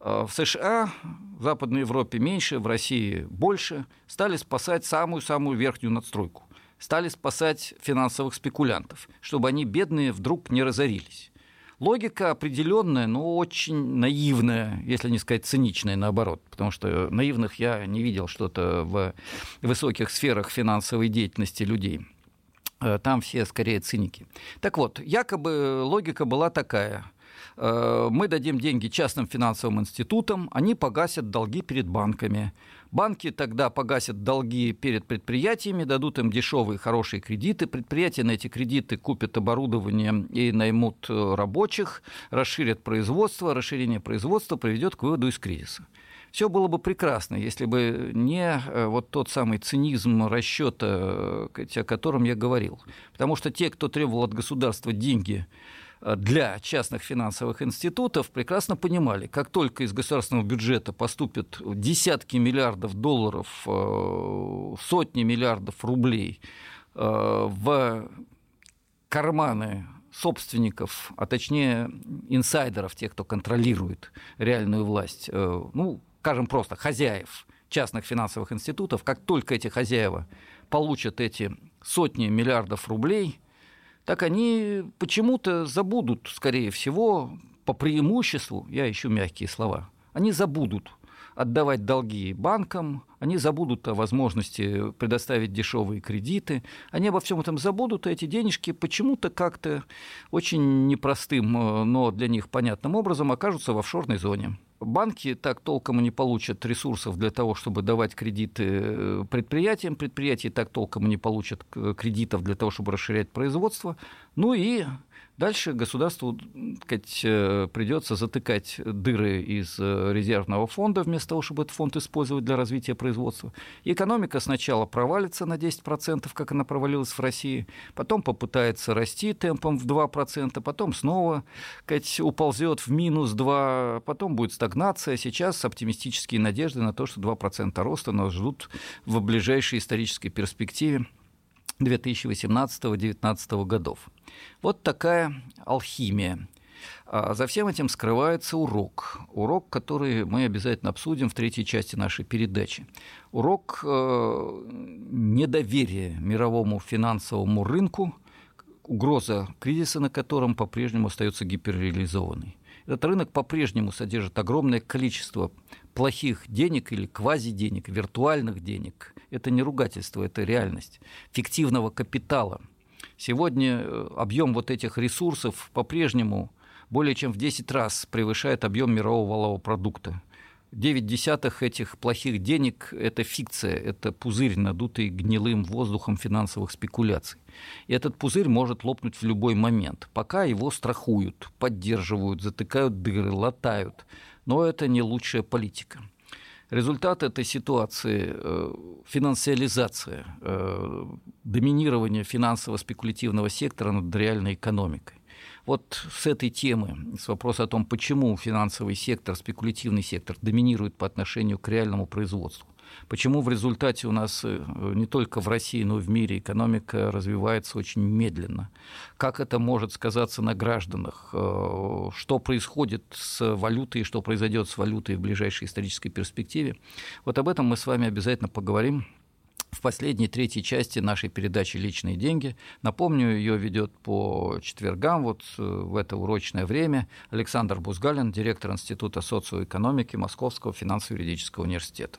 В 0.00 0.28
США, 0.30 0.92
в 1.38 1.42
Западной 1.42 1.80
Европе 1.80 2.18
меньше, 2.18 2.58
в 2.58 2.66
России 2.66 3.26
больше, 3.30 3.86
стали 4.06 4.36
спасать 4.36 4.84
самую-самую 4.84 5.56
верхнюю 5.56 5.92
надстройку. 5.92 6.42
Стали 6.78 7.08
спасать 7.08 7.72
финансовых 7.80 8.34
спекулянтов, 8.34 9.08
чтобы 9.22 9.48
они, 9.48 9.64
бедные, 9.64 10.12
вдруг 10.12 10.50
не 10.50 10.62
разорились. 10.62 11.32
Логика 11.84 12.30
определенная, 12.30 13.06
но 13.06 13.36
очень 13.36 13.96
наивная, 13.96 14.82
если 14.86 15.10
не 15.10 15.18
сказать 15.18 15.44
циничная, 15.44 15.96
наоборот, 15.96 16.40
потому 16.50 16.70
что 16.70 17.08
наивных 17.10 17.56
я 17.56 17.84
не 17.84 18.02
видел 18.02 18.26
что-то 18.26 18.84
в 18.84 19.14
высоких 19.60 20.08
сферах 20.08 20.50
финансовой 20.50 21.08
деятельности 21.08 21.62
людей. 21.62 22.00
Э, 22.80 22.98
там 22.98 23.20
все 23.20 23.44
скорее 23.44 23.80
циники. 23.80 24.26
Так 24.60 24.78
вот, 24.78 24.98
якобы 24.98 25.82
логика 25.84 26.24
была 26.24 26.48
такая. 26.48 27.04
Э, 27.56 28.08
мы 28.10 28.28
дадим 28.28 28.58
деньги 28.58 28.88
частным 28.88 29.26
финансовым 29.26 29.80
институтам, 29.80 30.48
они 30.52 30.74
погасят 30.74 31.30
долги 31.30 31.62
перед 31.62 31.86
банками. 31.86 32.52
Банки 32.90 33.30
тогда 33.30 33.70
погасят 33.70 34.22
долги 34.22 34.72
перед 34.72 35.06
предприятиями, 35.06 35.84
дадут 35.84 36.18
им 36.18 36.30
дешевые 36.30 36.78
хорошие 36.78 37.20
кредиты. 37.20 37.66
Предприятия 37.66 38.22
на 38.22 38.32
эти 38.32 38.48
кредиты 38.48 38.96
купят 38.96 39.36
оборудование 39.36 40.26
и 40.30 40.52
наймут 40.52 41.06
э, 41.08 41.34
рабочих, 41.34 42.02
расширят 42.30 42.82
производство. 42.82 43.54
Расширение 43.54 44.00
производства 44.00 44.56
приведет 44.56 44.96
к 44.96 45.02
выводу 45.02 45.28
из 45.28 45.38
кризиса 45.38 45.86
все 46.34 46.48
было 46.48 46.66
бы 46.66 46.80
прекрасно, 46.80 47.36
если 47.36 47.64
бы 47.64 48.10
не 48.12 48.60
э, 48.66 48.86
вот 48.86 49.08
тот 49.10 49.28
самый 49.28 49.58
цинизм 49.58 50.26
расчета, 50.26 51.48
о 51.54 51.84
котором 51.86 52.24
я 52.24 52.34
говорил. 52.34 52.82
Потому 53.12 53.36
что 53.36 53.52
те, 53.52 53.70
кто 53.70 53.86
требовал 53.86 54.24
от 54.24 54.34
государства 54.34 54.92
деньги 54.92 55.46
для 56.16 56.58
частных 56.60 57.02
финансовых 57.02 57.62
институтов 57.62 58.30
прекрасно 58.30 58.76
понимали, 58.76 59.26
как 59.26 59.48
только 59.48 59.84
из 59.84 59.92
государственного 59.92 60.44
бюджета 60.44 60.92
поступят 60.92 61.60
десятки 61.64 62.36
миллиардов 62.36 62.94
долларов, 62.94 63.46
э, 63.66 64.74
сотни 64.82 65.22
миллиардов 65.22 65.82
рублей 65.82 66.40
э, 66.94 67.00
в 67.00 68.10
карманы 69.08 69.86
собственников, 70.12 71.12
а 71.16 71.26
точнее 71.26 71.90
инсайдеров, 72.28 72.94
тех, 72.94 73.12
кто 73.12 73.24
контролирует 73.24 74.12
реальную 74.36 74.84
власть, 74.84 75.30
э, 75.32 75.62
ну, 75.72 76.02
скажем 76.20 76.46
просто, 76.46 76.76
хозяев 76.76 77.46
частных 77.70 78.04
финансовых 78.04 78.52
институтов, 78.52 79.04
как 79.04 79.20
только 79.20 79.54
эти 79.54 79.68
хозяева 79.68 80.28
получат 80.68 81.20
эти 81.20 81.56
сотни 81.82 82.28
миллиардов 82.28 82.88
рублей– 82.88 83.40
так 84.04 84.22
они 84.22 84.84
почему-то 84.98 85.64
забудут, 85.64 86.30
скорее 86.32 86.70
всего, 86.70 87.38
по 87.64 87.72
преимуществу, 87.72 88.66
я 88.70 88.90
ищу 88.90 89.08
мягкие 89.08 89.48
слова, 89.48 89.90
они 90.12 90.32
забудут 90.32 90.90
отдавать 91.34 91.84
долги 91.84 92.32
банкам, 92.32 93.04
они 93.18 93.38
забудут 93.38 93.88
о 93.88 93.94
возможности 93.94 94.92
предоставить 94.92 95.52
дешевые 95.52 96.00
кредиты, 96.00 96.62
они 96.90 97.08
обо 97.08 97.20
всем 97.20 97.40
этом 97.40 97.58
забудут, 97.58 98.06
и 98.06 98.10
эти 98.10 98.26
денежки 98.26 98.72
почему-то 98.72 99.30
как-то 99.30 99.84
очень 100.30 100.86
непростым, 100.86 101.56
э, 101.56 101.84
но 101.84 102.10
для 102.10 102.28
них 102.28 102.48
понятным 102.48 102.94
образом 102.94 103.32
окажутся 103.32 103.72
в 103.72 103.78
офшорной 103.78 104.18
зоне. 104.18 104.58
Банки 104.84 105.34
так 105.34 105.60
толком 105.60 106.00
и 106.00 106.02
не 106.02 106.10
получат 106.10 106.64
ресурсов 106.66 107.16
для 107.16 107.30
того, 107.30 107.54
чтобы 107.54 107.82
давать 107.82 108.14
кредиты 108.14 108.64
э, 108.66 109.24
предприятиям, 109.30 109.96
предприятия 109.96 110.50
так 110.50 110.70
толком 110.70 111.06
и 111.06 111.08
не 111.08 111.16
получат 111.16 111.64
кредитов 111.96 112.42
для 112.42 112.54
того, 112.54 112.70
чтобы 112.70 112.92
расширять 112.92 113.30
производство. 113.30 113.96
Ну 114.36 114.54
и 114.54 114.84
Дальше 115.36 115.72
государству 115.72 116.38
сказать, 116.84 117.20
э, 117.24 117.66
придется 117.72 118.14
затыкать 118.14 118.80
дыры 118.84 119.42
из 119.42 119.80
э, 119.80 120.12
резервного 120.12 120.68
фонда 120.68 121.02
вместо 121.02 121.30
того, 121.30 121.42
чтобы 121.42 121.64
этот 121.64 121.74
фонд 121.74 121.96
использовать 121.96 122.44
для 122.44 122.56
развития 122.56 122.94
производства. 122.94 123.52
И 123.82 123.92
экономика 123.92 124.38
сначала 124.38 124.86
провалится 124.86 125.44
на 125.44 125.54
10%, 125.54 126.30
как 126.32 126.52
она 126.52 126.62
провалилась 126.62 127.10
в 127.10 127.18
России, 127.18 127.66
потом 127.96 128.22
попытается 128.22 128.94
расти 128.94 129.32
темпом 129.32 129.76
в 129.76 129.86
2%, 129.86 130.60
потом 130.60 130.92
снова 130.92 131.42
сказать, 131.80 132.20
уползет 132.20 132.80
в 132.80 132.92
минус 132.92 133.34
2%, 133.34 134.02
потом 134.02 134.36
будет 134.36 134.52
стагнация. 134.52 135.16
Сейчас 135.16 135.64
оптимистические 135.64 136.40
надежды 136.40 136.80
на 136.80 136.92
то, 136.92 137.06
что 137.06 137.20
2% 137.20 137.82
роста 137.82 138.12
нас 138.12 138.32
ждут 138.32 138.70
в 139.04 139.20
ближайшей 139.20 139.80
исторической 139.80 140.28
перспективе 140.28 141.06
2018-2019 141.80 143.64
годов. 143.64 144.10
Вот 144.62 144.82
такая 144.82 145.42
алхимия. 145.64 146.48
А 147.06 147.34
за 147.34 147.46
всем 147.46 147.68
этим 147.68 147.88
скрывается 147.88 148.56
урок. 148.56 149.20
Урок, 149.32 149.68
который 149.70 150.24
мы 150.24 150.44
обязательно 150.44 150.90
обсудим 150.90 151.28
в 151.28 151.34
третьей 151.34 151.64
части 151.64 151.96
нашей 151.96 152.24
передачи. 152.24 152.86
Урок 153.32 153.80
э, 153.84 154.64
недоверия 155.10 156.16
мировому 156.18 156.80
финансовому 156.80 157.64
рынку, 157.64 158.14
угроза 158.82 159.48
кризиса 159.60 160.00
на 160.00 160.10
котором 160.10 160.54
по-прежнему 160.54 161.06
остается 161.08 161.44
гиперреализованной. 161.44 162.56
Этот 162.86 163.04
рынок 163.06 163.32
по-прежнему 163.32 163.92
содержит 163.92 164.38
огромное 164.38 164.80
количество 164.80 165.50
плохих 165.94 166.44
денег 166.48 166.92
или 166.92 167.06
квазиденег, 167.06 167.88
виртуальных 167.88 168.60
денег. 168.60 169.14
Это 169.30 169.50
не 169.50 169.62
ругательство, 169.62 170.22
это 170.22 170.42
реальность. 170.42 171.00
Фиктивного 171.32 171.90
капитала. 171.90 172.60
Сегодня 173.16 173.80
э, 173.80 174.08
объем 174.16 174.54
вот 174.54 174.70
этих 174.70 174.98
ресурсов 174.98 175.70
по-прежнему 175.72 176.52
более 176.90 177.14
чем 177.14 177.32
в 177.32 177.36
10 177.36 177.70
раз 177.72 178.06
превышает 178.10 178.64
объем 178.64 178.94
мирового 178.94 179.30
валового 179.30 179.58
продукта. 179.58 180.20
9 180.74 181.06
десятых 181.06 181.62
этих 181.62 181.96
плохих 181.98 182.42
денег– 182.42 182.88
это 182.92 183.22
фикция, 183.22 183.76
это 183.76 184.10
пузырь, 184.10 184.58
надутый 184.58 185.08
гнилым 185.08 185.62
воздухом 185.62 186.16
финансовых 186.16 186.72
спекуляций. 186.72 187.38
И 187.86 187.94
этот 187.94 188.16
пузырь 188.16 188.48
может 188.48 188.82
лопнуть 188.82 189.14
в 189.14 189.22
любой 189.22 189.54
момент. 189.54 190.08
Пока 190.12 190.42
его 190.42 190.72
страхуют, 190.72 191.48
поддерживают, 191.60 192.42
затыкают 192.42 193.02
дыры, 193.02 193.30
латают. 193.30 194.04
Но 194.46 194.64
это 194.64 194.88
не 194.88 195.02
лучшая 195.02 195.42
политика. 195.42 196.00
Результат 196.70 197.22
этой 197.22 197.44
ситуации 197.44 198.32
э,– 198.34 198.74
финансиализация, 199.06 200.24
э, 200.40 201.04
доминирование 201.44 202.24
финансово-спекулятивного 202.24 203.50
сектора 203.50 203.92
над 203.92 204.14
реальной 204.16 204.54
экономикой. 204.54 205.18
Вот 205.66 206.06
с 206.10 206.26
этой 206.26 206.50
темы, 206.50 207.16
с 207.18 207.28
вопроса 207.28 207.64
о 207.64 207.66
том, 207.66 207.84
почему 207.84 208.36
финансовый 208.36 208.94
сектор, 208.94 209.36
спекулятивный 209.36 210.02
сектор 210.02 210.36
доминирует 210.42 210.94
по 210.94 211.06
отношению 211.06 211.58
к 211.58 211.68
реальному 211.68 212.06
производству, 212.06 212.68
Почему 213.08 213.40
в 213.40 213.48
результате 213.48 214.06
у 214.06 214.12
нас 214.12 214.42
э, 214.44 214.64
не 214.94 215.06
только 215.06 215.40
в 215.40 215.48
России, 215.48 215.82
но 215.82 215.98
и 215.98 216.00
в 216.00 216.08
мире 216.08 216.38
экономика 216.38 217.10
развивается 217.10 217.78
очень 217.78 218.02
медленно? 218.02 218.70
Как 219.16 219.40
это 219.40 219.58
может 219.58 219.92
сказаться 219.92 220.42
на 220.42 220.54
гражданах? 220.54 221.30
Э, 221.32 222.10
что 222.14 222.38
происходит 222.38 223.04
с 223.12 223.54
валютой 223.54 224.02
и 224.02 224.04
что 224.04 224.22
произойдет 224.22 224.68
с 224.68 224.78
валютой 224.78 225.16
в 225.16 225.20
ближайшей 225.20 225.66
исторической 225.66 226.08
перспективе? 226.08 226.76
Вот 227.24 227.38
об 227.38 227.48
этом 227.48 227.66
мы 227.66 227.76
с 227.76 227.86
вами 227.86 228.06
обязательно 228.06 228.48
поговорим 228.48 229.06
в 229.74 229.80
последней 229.80 230.28
третьей 230.28 230.62
части 230.62 231.00
нашей 231.00 231.28
передачи 231.28 231.76
«Личные 231.76 232.16
деньги». 232.16 232.56
Напомню, 232.82 233.36
ее 233.36 233.58
ведет 233.58 233.92
по 233.98 234.58
четвергам, 234.62 235.24
вот 235.24 235.42
э, 235.58 235.62
в 235.62 235.96
это 235.96 236.16
урочное 236.16 236.64
время, 236.64 237.08
Александр 237.30 237.80
Бузгалин, 237.80 238.32
директор 238.32 238.72
Института 238.72 239.20
социоэкономики 239.20 240.16
Московского 240.16 240.72
финансово-юридического 240.72 241.64
университета. 241.64 242.18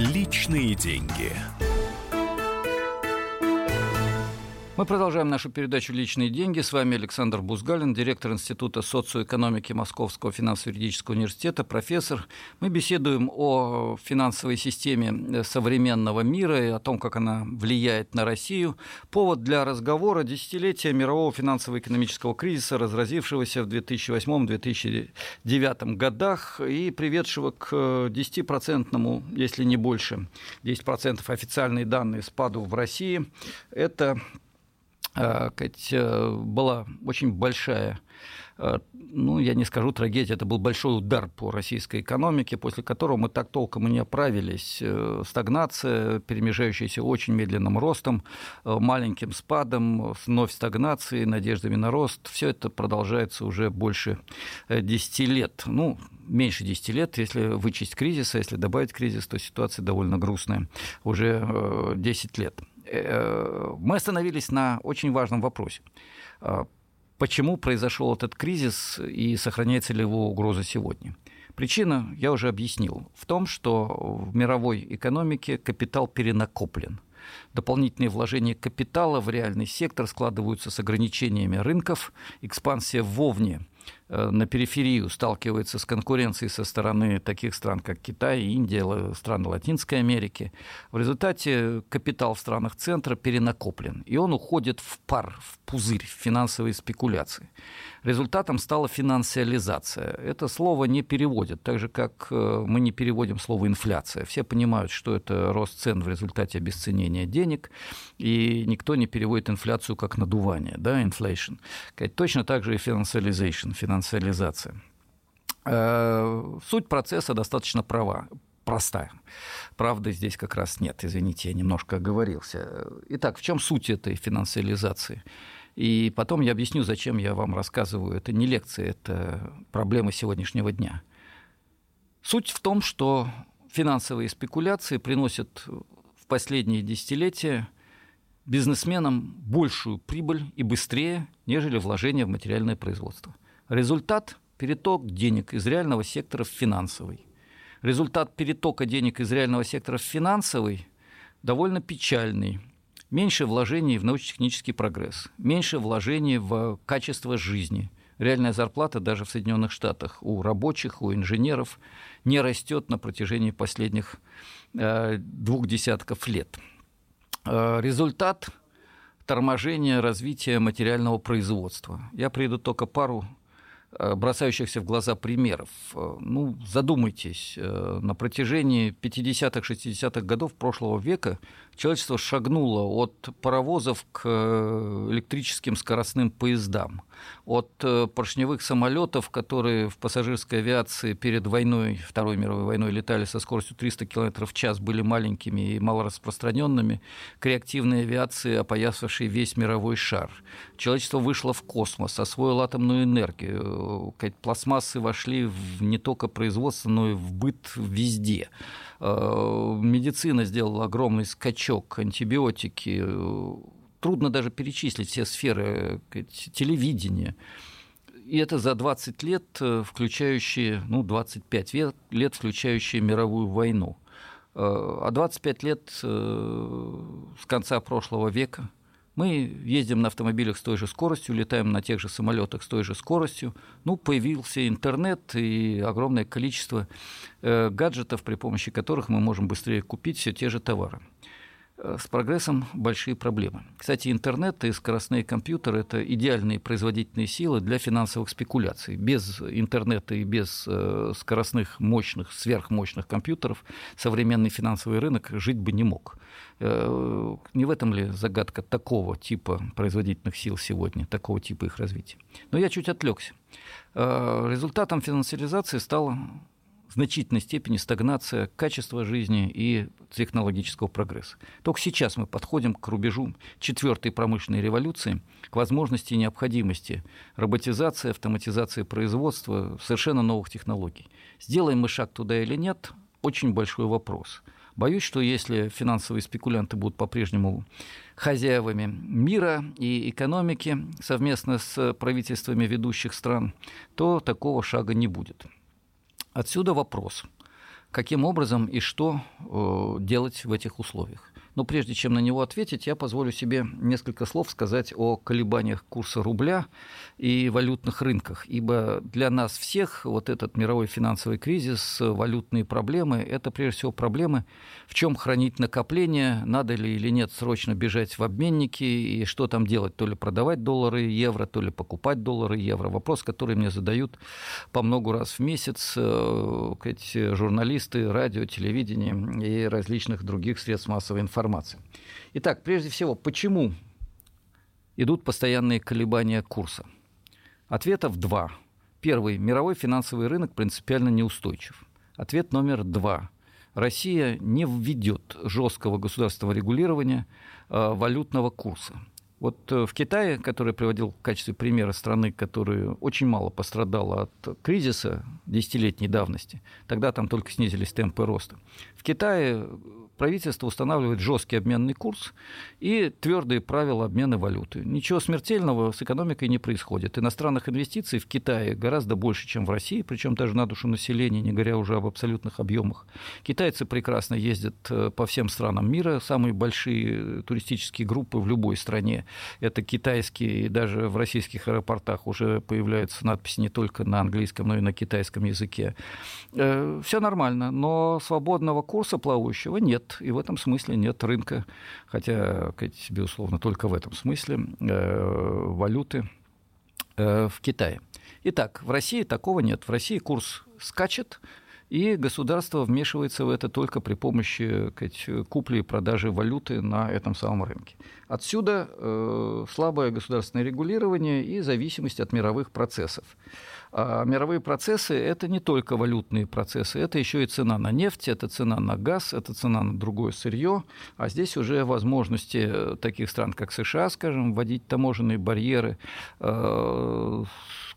Личные 0.00 0.74
деньги. 0.74 1.30
Мы 4.80 4.86
продолжаем 4.86 5.28
нашу 5.28 5.50
передачу 5.50 5.92
«Личные 5.92 6.30
деньги». 6.30 6.62
С 6.62 6.72
вами 6.72 6.96
Александр 6.96 7.42
Бузгалин, 7.42 7.92
директор 7.92 8.32
Института 8.32 8.80
социоэкономики 8.80 9.74
Московского 9.74 10.32
финансово-юридического 10.32 11.16
университета, 11.16 11.64
профессор. 11.64 12.26
Мы 12.60 12.70
беседуем 12.70 13.30
о 13.30 13.98
финансовой 14.02 14.56
системе 14.56 15.44
современного 15.44 16.22
мира 16.22 16.66
и 16.66 16.70
о 16.70 16.78
том, 16.78 16.98
как 16.98 17.16
она 17.16 17.44
влияет 17.44 18.14
на 18.14 18.24
Россию. 18.24 18.78
Повод 19.10 19.42
для 19.42 19.66
разговора– 19.66 20.22
десятилетия 20.24 20.94
мирового 20.94 21.30
финансово-экономического 21.30 22.34
кризиса, 22.34 22.78
разразившегося 22.78 23.64
в 23.64 23.68
2008-2009 23.68 25.94
годах 25.96 26.58
и 26.58 26.90
приведшего 26.90 27.50
к 27.50 27.74
10-процентному, 27.74 29.24
если 29.36 29.64
не 29.64 29.76
больше, 29.76 30.26
10% 30.62 31.20
официальные 31.26 31.84
данные 31.84 32.22
спаду 32.22 32.64
в 32.64 32.72
России. 32.72 33.26
Это 33.70 34.12
Э, 34.12 34.14
э, 34.14 34.16
была 35.14 36.86
очень 37.04 37.32
большая 37.32 38.00
э, 38.58 38.78
ну, 39.12 39.38
я 39.38 39.54
не 39.54 39.64
скажу 39.64 39.92
трагедия, 39.92 40.34
это 40.34 40.44
был 40.44 40.58
большой 40.58 40.98
удар 40.98 41.28
по 41.28 41.50
российской 41.50 42.00
экономике, 42.00 42.56
после 42.56 42.82
которого 42.82 43.16
мы 43.16 43.28
так 43.28 43.50
толком 43.50 43.88
и 43.88 43.90
не 43.90 43.98
оправились. 43.98 44.82
Стагнация, 45.26 46.20
перемежающаяся 46.20 47.02
очень 47.02 47.34
медленным 47.34 47.78
ростом, 47.78 48.22
маленьким 48.64 49.32
спадом, 49.32 50.14
вновь 50.26 50.52
стагнацией, 50.52 51.24
надеждами 51.24 51.76
на 51.76 51.90
рост. 51.90 52.28
Все 52.28 52.50
это 52.50 52.70
продолжается 52.70 53.44
уже 53.44 53.70
больше 53.70 54.18
10 54.68 55.28
лет. 55.28 55.64
Ну, 55.66 55.98
меньше 56.28 56.64
10 56.64 56.88
лет, 56.90 57.18
если 57.18 57.48
вычесть 57.48 57.96
кризис, 57.96 58.34
а 58.34 58.38
если 58.38 58.56
добавить 58.56 58.92
кризис, 58.92 59.26
то 59.26 59.38
ситуация 59.38 59.82
довольно 59.82 60.18
грустная. 60.18 60.68
Уже 61.04 61.94
10 61.96 62.38
лет. 62.38 62.60
Э, 62.90 63.72
мы 63.78 63.96
остановились 63.96 64.50
на 64.50 64.80
очень 64.82 65.12
важном 65.12 65.40
вопросе. 65.40 65.82
Э, 66.40 66.64
почему 67.18 67.56
произошел 67.56 68.12
этот 68.14 68.34
кризис 68.34 68.98
и 68.98 69.36
сохраняется 69.36 69.92
ли 69.92 70.00
его 70.00 70.28
угроза 70.28 70.64
сегодня? 70.64 71.16
Причина, 71.54 72.08
я 72.16 72.32
уже 72.32 72.48
объяснил, 72.48 73.10
в 73.14 73.26
том, 73.26 73.46
что 73.46 73.86
в 73.86 74.34
мировой 74.34 74.86
экономике 74.90 75.58
капитал 75.58 76.08
перенакоплен. 76.08 77.00
Дополнительные 77.52 78.08
вложения 78.08 78.54
капитала 78.54 79.20
в 79.20 79.28
реальный 79.28 79.66
сектор 79.66 80.06
складываются 80.06 80.70
с 80.70 80.80
ограничениями 80.80 81.58
рынков, 81.58 82.12
экспансия 82.40 83.02
вовне 83.02 83.60
на 84.10 84.46
периферию 84.46 85.08
сталкивается 85.08 85.78
с 85.78 85.84
конкуренцией 85.84 86.50
со 86.50 86.64
стороны 86.64 87.20
таких 87.20 87.54
стран, 87.54 87.80
как 87.80 88.00
Китай, 88.00 88.42
Индия, 88.42 89.14
страны 89.14 89.48
Латинской 89.48 90.00
Америки. 90.00 90.52
В 90.90 90.98
результате 90.98 91.82
капитал 91.88 92.34
в 92.34 92.40
странах 92.40 92.74
центра 92.76 93.14
перенакоплен, 93.14 94.02
и 94.06 94.16
он 94.16 94.32
уходит 94.32 94.80
в 94.80 94.98
пар, 95.06 95.38
в 95.40 95.58
пузырь, 95.60 96.04
в 96.04 96.10
финансовые 96.10 96.74
спекуляции. 96.74 97.48
Результатом 98.02 98.58
стала 98.58 98.88
финансиализация. 98.88 100.12
Это 100.12 100.48
слово 100.48 100.86
не 100.86 101.02
переводят, 101.02 101.62
так 101.62 101.78
же, 101.78 101.88
как 101.88 102.28
э, 102.30 102.64
мы 102.66 102.80
не 102.80 102.92
переводим 102.92 103.38
слово 103.38 103.66
«инфляция». 103.66 104.24
Все 104.24 104.42
понимают, 104.42 104.90
что 104.90 105.14
это 105.14 105.52
рост 105.52 105.78
цен 105.78 106.02
в 106.02 106.08
результате 106.08 106.58
обесценения 106.58 107.26
денег, 107.26 107.70
и 108.18 108.64
никто 108.66 108.96
не 108.96 109.06
переводит 109.06 109.50
инфляцию 109.50 109.96
как 109.96 110.16
надувание, 110.16 110.76
да, 110.78 111.02
inflation. 111.02 111.58
Точно 112.14 112.44
так 112.44 112.64
же 112.64 112.74
и 112.74 112.78
финансиализация, 112.78 113.72
финансиализация. 113.72 114.74
Э, 115.66 116.58
суть 116.66 116.88
процесса 116.88 117.34
достаточно 117.34 117.82
права, 117.82 118.28
простая. 118.64 119.12
Правды 119.76 120.12
здесь 120.12 120.36
как 120.36 120.54
раз 120.54 120.80
нет, 120.80 121.04
извините, 121.04 121.48
я 121.48 121.54
немножко 121.54 121.96
оговорился. 121.96 122.86
Итак, 123.08 123.38
в 123.38 123.42
чем 123.42 123.58
суть 123.58 123.90
этой 123.90 124.14
финансиализации? 124.14 125.22
И 125.76 126.12
потом 126.14 126.40
я 126.40 126.52
объясню, 126.52 126.82
зачем 126.82 127.18
я 127.18 127.34
вам 127.34 127.54
рассказываю. 127.54 128.16
Это 128.16 128.32
не 128.32 128.46
лекция, 128.46 128.90
это 128.90 129.52
проблема 129.72 130.12
сегодняшнего 130.12 130.72
дня. 130.72 131.02
Суть 132.22 132.50
в 132.50 132.60
том, 132.60 132.82
что 132.82 133.28
финансовые 133.70 134.28
спекуляции 134.28 134.98
приносят 134.98 135.64
в 135.66 136.26
последние 136.26 136.82
десятилетия 136.82 137.68
бизнесменам 138.46 139.34
большую 139.38 139.98
прибыль 139.98 140.52
и 140.56 140.62
быстрее, 140.62 141.28
нежели 141.46 141.78
вложение 141.78 142.24
в 142.24 142.28
материальное 142.28 142.76
производство. 142.76 143.34
Результат– 143.68 144.36
переток 144.58 145.06
денег 145.06 145.54
из 145.54 145.66
реального 145.66 146.04
сектора 146.04 146.44
в 146.44 146.48
финансовый. 146.48 147.24
Результат 147.80 148.36
перетока 148.36 148.84
денег 148.84 149.20
из 149.20 149.32
реального 149.32 149.64
сектора 149.64 149.96
в 149.98 150.02
финансовый 150.02 150.86
довольно 151.42 151.80
печальный– 151.80 152.60
меньше 153.10 153.46
вложений 153.46 153.98
в 153.98 154.04
научно-технический 154.04 154.72
прогресс, 154.72 155.28
меньше 155.38 155.78
вложений 155.78 156.38
в 156.38 156.78
качество 156.86 157.36
жизни. 157.36 157.90
Реальная 158.18 158.52
зарплата 158.52 159.00
даже 159.00 159.24
в 159.24 159.30
Соединенных 159.30 159.72
Штатах 159.72 160.18
у 160.22 160.42
рабочих, 160.42 161.00
у 161.00 161.12
инженеров 161.12 161.80
не 162.24 162.40
растет 162.40 162.90
на 162.90 162.98
протяжении 162.98 163.50
последних 163.50 164.16
э, 164.74 165.16
двух 165.18 165.66
десятков 165.66 166.28
лет. 166.28 166.58
Э, 167.46 167.80
результат 167.80 168.50
торможения 169.24 170.02
развития 170.02 170.58
материального 170.58 171.18
производства. 171.18 172.02
Я 172.12 172.28
приведу 172.28 172.58
только 172.58 172.84
пару 172.84 173.24
Э, 173.98 174.14
бросающихся 174.14 174.80
в 174.80 174.84
глаза 174.84 175.16
примеров. 175.16 175.68
Э, 175.94 176.16
ну, 176.20 176.56
задумайтесь, 176.64 177.54
э, 177.56 177.98
на 178.00 178.14
протяжении 178.14 178.92
50-х, 178.92 179.60
60-х 179.60 180.20
годов 180.20 180.54
прошлого 180.54 181.00
века 181.00 181.40
человечество 181.76 182.18
шагнуло 182.18 182.82
от 182.82 183.28
паровозов 183.40 184.04
к 184.12 184.26
электрическим 185.10 185.76
скоростным 185.76 186.30
поездам, 186.30 187.02
от 187.44 187.70
поршневых 188.14 188.62
самолетов, 188.62 189.30
которые 189.30 189.88
в 189.88 189.96
пассажирской 189.98 190.58
авиации 190.58 191.14
перед 191.14 191.46
войной, 191.46 191.96
Второй 191.96 192.36
мировой 192.36 192.64
войной 192.64 192.90
летали 192.90 193.24
со 193.24 193.40
скоростью 193.40 193.76
300 193.76 194.06
км 194.06 194.46
в 194.46 194.52
час, 194.52 194.78
были 194.78 195.02
маленькими 195.02 195.74
и 195.74 195.78
малораспространенными, 195.80 197.00
к 197.38 197.46
реактивной 197.46 198.02
авиации, 198.02 198.56
опоясавшей 198.56 199.26
весь 199.26 199.56
мировой 199.56 199.96
шар. 199.96 200.30
Человечество 200.76 201.18
вышло 201.18 201.52
в 201.52 201.62
космос, 201.62 202.18
освоило 202.18 202.64
атомную 202.64 203.04
энергию, 203.04 204.14
пластмассы 204.42 205.00
вошли 205.00 205.44
в 205.44 205.82
не 205.82 205.98
только 205.98 206.28
производство, 206.28 206.88
но 206.88 207.10
и 207.10 207.14
в 207.14 207.32
быт 207.32 207.72
везде. 207.76 208.48
Э, 209.00 209.78
медицина 209.80 210.44
сделала 210.44 210.84
огромный 210.84 211.24
скачок, 211.24 211.98
антибиотики, 211.98 213.04
трудно 214.00 214.30
даже 214.30 214.50
перечислить 214.50 215.08
все 215.08 215.24
сферы 215.24 216.00
телевидения. 216.52 217.34
И 218.26 218.38
это 218.38 218.58
за 218.58 218.74
20 218.74 219.22
лет, 219.24 219.44
включающие, 219.84 220.82
ну, 220.88 221.02
25 221.02 221.74
лет, 222.12 222.34
включающие 222.34 223.02
мировую 223.02 223.48
войну. 223.48 223.96
А 224.54 225.10
25 225.10 225.62
лет 225.64 225.90
с 225.90 227.46
конца 227.46 227.80
прошлого 227.80 228.28
века– 228.28 228.70
мы 229.16 229.28
ездим 229.64 230.02
на 230.02 230.08
автомобилях 230.08 230.56
с 230.56 230.62
той 230.62 230.76
же 230.76 230.86
скоростью, 230.86 231.34
летаем 231.34 231.72
на 231.72 231.82
тех 231.82 232.00
же 232.00 232.08
самолетах 232.08 232.62
с 232.62 232.68
той 232.68 232.84
же 232.84 232.94
скоростью. 232.94 233.54
Ну, 233.84 233.96
появился 233.96 234.66
интернет 234.66 235.34
и 235.34 235.80
огромное 235.80 236.24
количество 236.24 236.88
э, 237.42 237.70
гаджетов, 237.70 238.22
при 238.22 238.36
помощи 238.36 238.70
которых 238.70 239.08
мы 239.08 239.20
можем 239.20 239.48
быстрее 239.48 239.82
купить 239.82 240.18
все 240.18 240.32
те 240.32 240.48
же 240.48 240.60
товары. 240.60 241.00
Э, 241.82 241.96
с 241.98 242.06
прогрессом 242.08 242.66
большие 242.74 243.14
проблемы. 243.14 243.62
Кстати, 243.78 244.10
интернет 244.10 244.64
и 244.64 244.72
скоростные 244.72 245.24
компьютеры– 245.24 245.80
это 245.80 246.02
идеальные 246.02 246.60
производительные 246.60 247.26
силы 247.26 247.60
для 247.60 247.78
финансовых 247.78 248.28
спекуляций. 248.28 248.96
Без 248.96 249.40
интернета 249.40 250.14
и 250.14 250.24
без 250.24 250.66
э, 250.68 251.12
скоростных, 251.16 251.80
мощных, 251.80 252.32
сверхмощных 252.32 253.06
компьютеров 253.06 253.64
современный 253.96 254.50
финансовый 254.50 254.98
рынок 254.98 255.28
жить 255.32 255.56
бы 255.56 255.72
не 255.72 255.84
мог. 255.84 256.18
Э, 256.58 257.36
не 257.54 257.64
в 257.64 257.70
этом 257.70 257.94
ли 257.94 258.10
загадка 258.10 258.62
такого 258.62 259.16
типа 259.16 259.62
производительных 259.74 260.36
сил 260.36 260.58
сегодня, 260.58 261.06
такого 261.06 261.40
типа 261.40 261.64
их 261.64 261.78
развития? 261.78 262.18
Но 262.50 262.58
я 262.58 262.68
чуть 262.68 262.88
отвлекся. 262.88 263.32
Результатом 263.94 265.00
финансализации 265.00 265.78
стало 265.78 266.16
в 266.90 266.94
значительной 266.94 267.40
степени 267.40 267.76
стагнация 267.76 268.48
качества 268.56 269.04
жизни 269.04 269.50
и 269.54 269.86
технологического 270.10 270.88
прогресса. 270.88 271.36
Только 271.62 271.80
сейчас 271.80 272.16
мы 272.16 272.26
подходим 272.26 272.74
к 272.74 272.88
рубежу 272.88 273.32
четвертой 273.60 274.10
промышленной 274.10 274.60
революции, 274.60 275.22
к 275.50 275.56
возможности 275.56 276.14
и 276.14 276.16
необходимости 276.18 277.04
роботизации, 277.36 278.10
автоматизации 278.10 278.82
производства, 278.82 279.78
совершенно 279.80 280.22
новых 280.22 280.50
технологий. 280.50 281.08
Сделаем 281.40 281.78
мы 281.78 281.88
шаг 281.88 282.12
туда 282.12 282.42
или 282.42 282.56
нет, 282.56 282.90
очень 283.22 283.52
большой 283.52 283.86
вопрос. 283.86 284.42
Боюсь, 284.74 285.02
что 285.02 285.20
если 285.20 285.68
финансовые 285.68 286.22
спекулянты 286.22 286.76
будут 286.76 286.96
по-прежнему 286.96 287.64
хозяевами 288.16 288.86
мира 288.86 289.64
и 289.76 290.08
экономики 290.10 290.78
совместно 291.00 291.58
с 291.58 291.92
правительствами 291.94 292.64
ведущих 292.64 293.12
стран, 293.14 293.52
то 293.94 294.20
такого 294.20 294.62
шага 294.62 294.94
не 294.94 295.06
будет. 295.06 295.46
Отсюда 296.32 296.74
вопрос, 296.74 297.24
каким 297.90 298.24
образом 298.24 298.66
и 298.66 298.78
что 298.78 299.20
э, 299.40 299.96
делать 300.00 300.44
в 300.44 300.52
этих 300.52 300.78
условиях. 300.78 301.29
Но 301.60 301.66
прежде 301.66 301.92
чем 301.92 302.14
на 302.14 302.20
него 302.20 302.40
ответить, 302.40 302.86
я 302.86 302.96
позволю 302.96 303.32
себе 303.32 303.66
несколько 303.82 304.24
слов 304.24 304.48
сказать 304.48 304.94
о 304.96 305.18
колебаниях 305.18 305.84
курса 305.90 306.22
рубля 306.22 306.64
и 307.18 307.50
валютных 307.50 308.00
рынках, 308.00 308.46
ибо 308.46 309.02
для 309.02 309.28
нас 309.28 309.58
всех 309.58 310.06
вот 310.06 310.30
этот 310.30 310.56
мировой 310.56 310.86
финансовый 310.86 311.36
кризис, 311.36 311.98
валютные 312.00 312.64
проблемы, 312.64 313.18
это 313.18 313.50
прежде 313.50 313.76
всего 313.76 313.92
проблемы, 313.92 314.46
в 314.86 314.94
чем 314.94 315.14
хранить 315.16 315.58
накопления, 315.58 316.42
надо 316.46 316.76
ли 316.76 316.94
или 316.94 317.10
нет 317.10 317.30
срочно 317.30 317.74
бежать 317.74 318.16
в 318.16 318.22
обменники 318.22 318.84
и 318.84 319.26
что 319.26 319.46
там 319.46 319.66
делать, 319.66 319.94
то 319.94 320.06
ли 320.06 320.14
продавать 320.14 320.62
доллары 320.62 321.02
евро, 321.02 321.44
то 321.44 321.60
ли 321.60 321.70
покупать 321.70 322.22
доллары 322.22 322.56
евро. 322.56 322.88
Вопрос, 322.88 323.22
который 323.22 323.54
мне 323.54 323.70
задают 323.70 324.18
по 324.72 324.82
много 324.82 325.12
раз 325.12 325.32
в 325.32 325.40
месяц 325.40 325.92
э, 325.94 326.74
эти 326.84 327.34
журналисты, 327.34 328.10
радио, 328.10 328.46
телевидение 328.46 329.14
и 329.46 329.68
различных 329.68 330.24
других 330.24 330.58
средств 330.58 330.88
массовой 330.88 331.20
информации 331.20 331.49
информации. 331.50 331.78
Итак, 332.34 332.62
прежде 332.62 332.88
всего, 332.88 333.14
почему 333.14 333.72
идут 334.96 335.24
постоянные 335.24 335.80
колебания 335.80 336.42
курса? 336.42 336.84
Ответов 337.68 338.16
два. 338.16 338.50
Первый. 339.00 339.38
Мировой 339.38 339.74
финансовый 339.74 340.28
рынок 340.28 340.54
принципиально 340.54 341.08
неустойчив. 341.08 341.84
Ответ 342.16 342.52
номер 342.52 342.84
два. 342.84 343.30
Россия 343.74 344.36
не 344.40 344.64
введет 344.64 345.36
жесткого 345.44 345.98
государственного 345.98 346.54
регулирования 346.54 347.26
э, 347.68 347.92
валютного 347.94 348.50
курса. 348.50 348.94
Вот 349.38 349.72
э, 349.72 349.86
в 349.86 349.94
Китае, 349.94 350.38
который 350.38 350.74
приводил 350.74 351.10
в 351.10 351.22
качестве 351.22 351.54
примера 351.54 351.92
страны, 351.92 352.32
которая 352.32 352.90
очень 353.00 353.26
мало 353.26 353.48
пострадала 353.48 354.22
от 354.22 354.58
кризиса 354.62 355.24
десятилетней 355.46 356.08
давности, 356.08 356.60
тогда 356.88 357.12
там 357.12 357.28
только 357.28 357.50
снизились 357.52 357.92
темпы 357.92 358.26
роста. 358.26 358.56
В 358.96 359.02
Китае 359.02 359.66
правительство 360.20 360.66
устанавливает 360.66 361.18
жесткий 361.18 361.56
обменный 361.56 361.94
курс 361.94 362.34
и 362.78 363.08
твердые 363.08 363.62
правила 363.62 364.04
обмена 364.04 364.36
валюты. 364.36 364.82
Ничего 364.84 365.18
смертельного 365.18 365.92
с 365.92 366.02
экономикой 366.02 366.48
не 366.48 366.58
происходит. 366.58 367.16
Иностранных 367.16 367.70
инвестиций 367.70 368.18
в 368.18 368.26
Китае 368.26 368.74
гораздо 368.74 369.16
больше, 369.16 369.48
чем 369.48 369.64
в 369.64 369.70
России, 369.70 370.02
причем 370.02 370.34
даже 370.34 370.54
на 370.54 370.66
душу 370.66 370.88
населения, 370.88 371.40
не 371.40 371.52
говоря 371.52 371.78
уже 371.78 371.96
об 371.96 372.04
абсолютных 372.04 372.60
объемах. 372.60 373.06
Китайцы 373.42 373.86
прекрасно 373.86 374.34
ездят 374.34 374.74
э, 374.90 375.08
по 375.08 375.24
всем 375.24 375.48
странам 375.48 375.90
мира. 375.90 376.20
Самые 376.20 376.52
большие 376.52 377.42
туристические 377.42 378.06
группы 378.06 378.36
в 378.36 378.46
любой 378.46 378.76
стране– 378.76 379.24
это 379.60 379.80
китайские, 379.80 380.66
и 380.66 380.68
даже 380.68 381.08
в 381.08 381.16
российских 381.16 381.66
аэропортах 381.66 382.26
уже 382.26 382.60
появляются 382.60 383.24
надписи 383.24 383.60
не 383.60 383.70
только 383.70 384.04
на 384.04 384.20
английском, 384.20 384.68
но 384.68 384.76
и 384.76 384.82
на 384.82 384.92
китайском 384.92 385.44
языке. 385.44 385.94
Э, 386.52 387.00
Все 387.02 387.20
нормально, 387.20 387.70
но 387.70 388.20
свободного 388.20 388.82
курса 388.82 389.16
плавающего 389.16 389.78
нет 389.78 390.09
и 390.20 390.30
в 390.30 390.38
этом 390.38 390.56
смысле 390.56 390.96
нет 390.96 391.22
рынка, 391.24 391.64
хотя, 392.06 392.72
безусловно, 393.10 393.58
только 393.58 393.88
в 393.88 393.94
этом 393.94 394.12
смысле 394.12 394.58
э, 394.80 395.64
валюты 395.66 396.28
э, 397.16 397.48
в 397.48 397.60
Китае. 397.60 398.00
Итак, 398.44 398.82
в 398.82 398.90
России 398.90 399.22
такого 399.22 399.60
нет. 399.60 399.84
В 399.86 399.90
России 399.90 400.18
курс 400.18 400.64
скачет, 400.78 401.40
и 401.90 402.16
государство 402.16 402.84
вмешивается 402.84 403.44
в 403.44 403.50
это 403.50 403.68
только 403.68 404.00
при 404.00 404.14
помощи 404.14 404.92
купли 405.48 405.78
и 405.78 405.82
продажи 405.82 406.30
валюты 406.30 406.80
на 406.80 407.10
этом 407.10 407.34
самом 407.34 407.64
рынке. 407.64 407.96
Отсюда 408.28 408.88
э, 408.88 409.66
слабое 409.68 410.12
государственное 410.12 410.64
регулирование 410.64 411.44
и 411.44 411.60
зависимость 411.60 412.20
от 412.20 412.32
мировых 412.32 412.70
процессов. 412.70 413.24
А 413.92 414.24
мировые 414.24 414.60
процессы– 414.60 415.14
это 415.18 415.48
не 415.48 415.58
только 415.58 415.96
валютные 415.96 416.46
процессы, 416.46 417.00
это 417.00 417.18
еще 417.18 417.42
и 417.42 417.46
цена 417.46 417.76
на 417.76 417.90
нефть, 417.90 418.28
это 418.28 418.46
цена 418.46 418.78
на 418.78 418.96
газ, 418.96 419.32
это 419.32 419.52
цена 419.52 419.82
на 419.82 419.98
другое 419.98 420.30
сырье, 420.30 420.84
а 421.16 421.28
здесь 421.28 421.56
уже 421.56 421.84
возможности 421.84 422.96
таких 423.00 423.28
стран, 423.28 423.52
как 423.52 423.72
США, 423.72 424.10
скажем, 424.10 424.54
вводить 424.54 424.86
таможенные 424.86 425.38
барьеры, 425.38 425.98
э, 426.38 427.44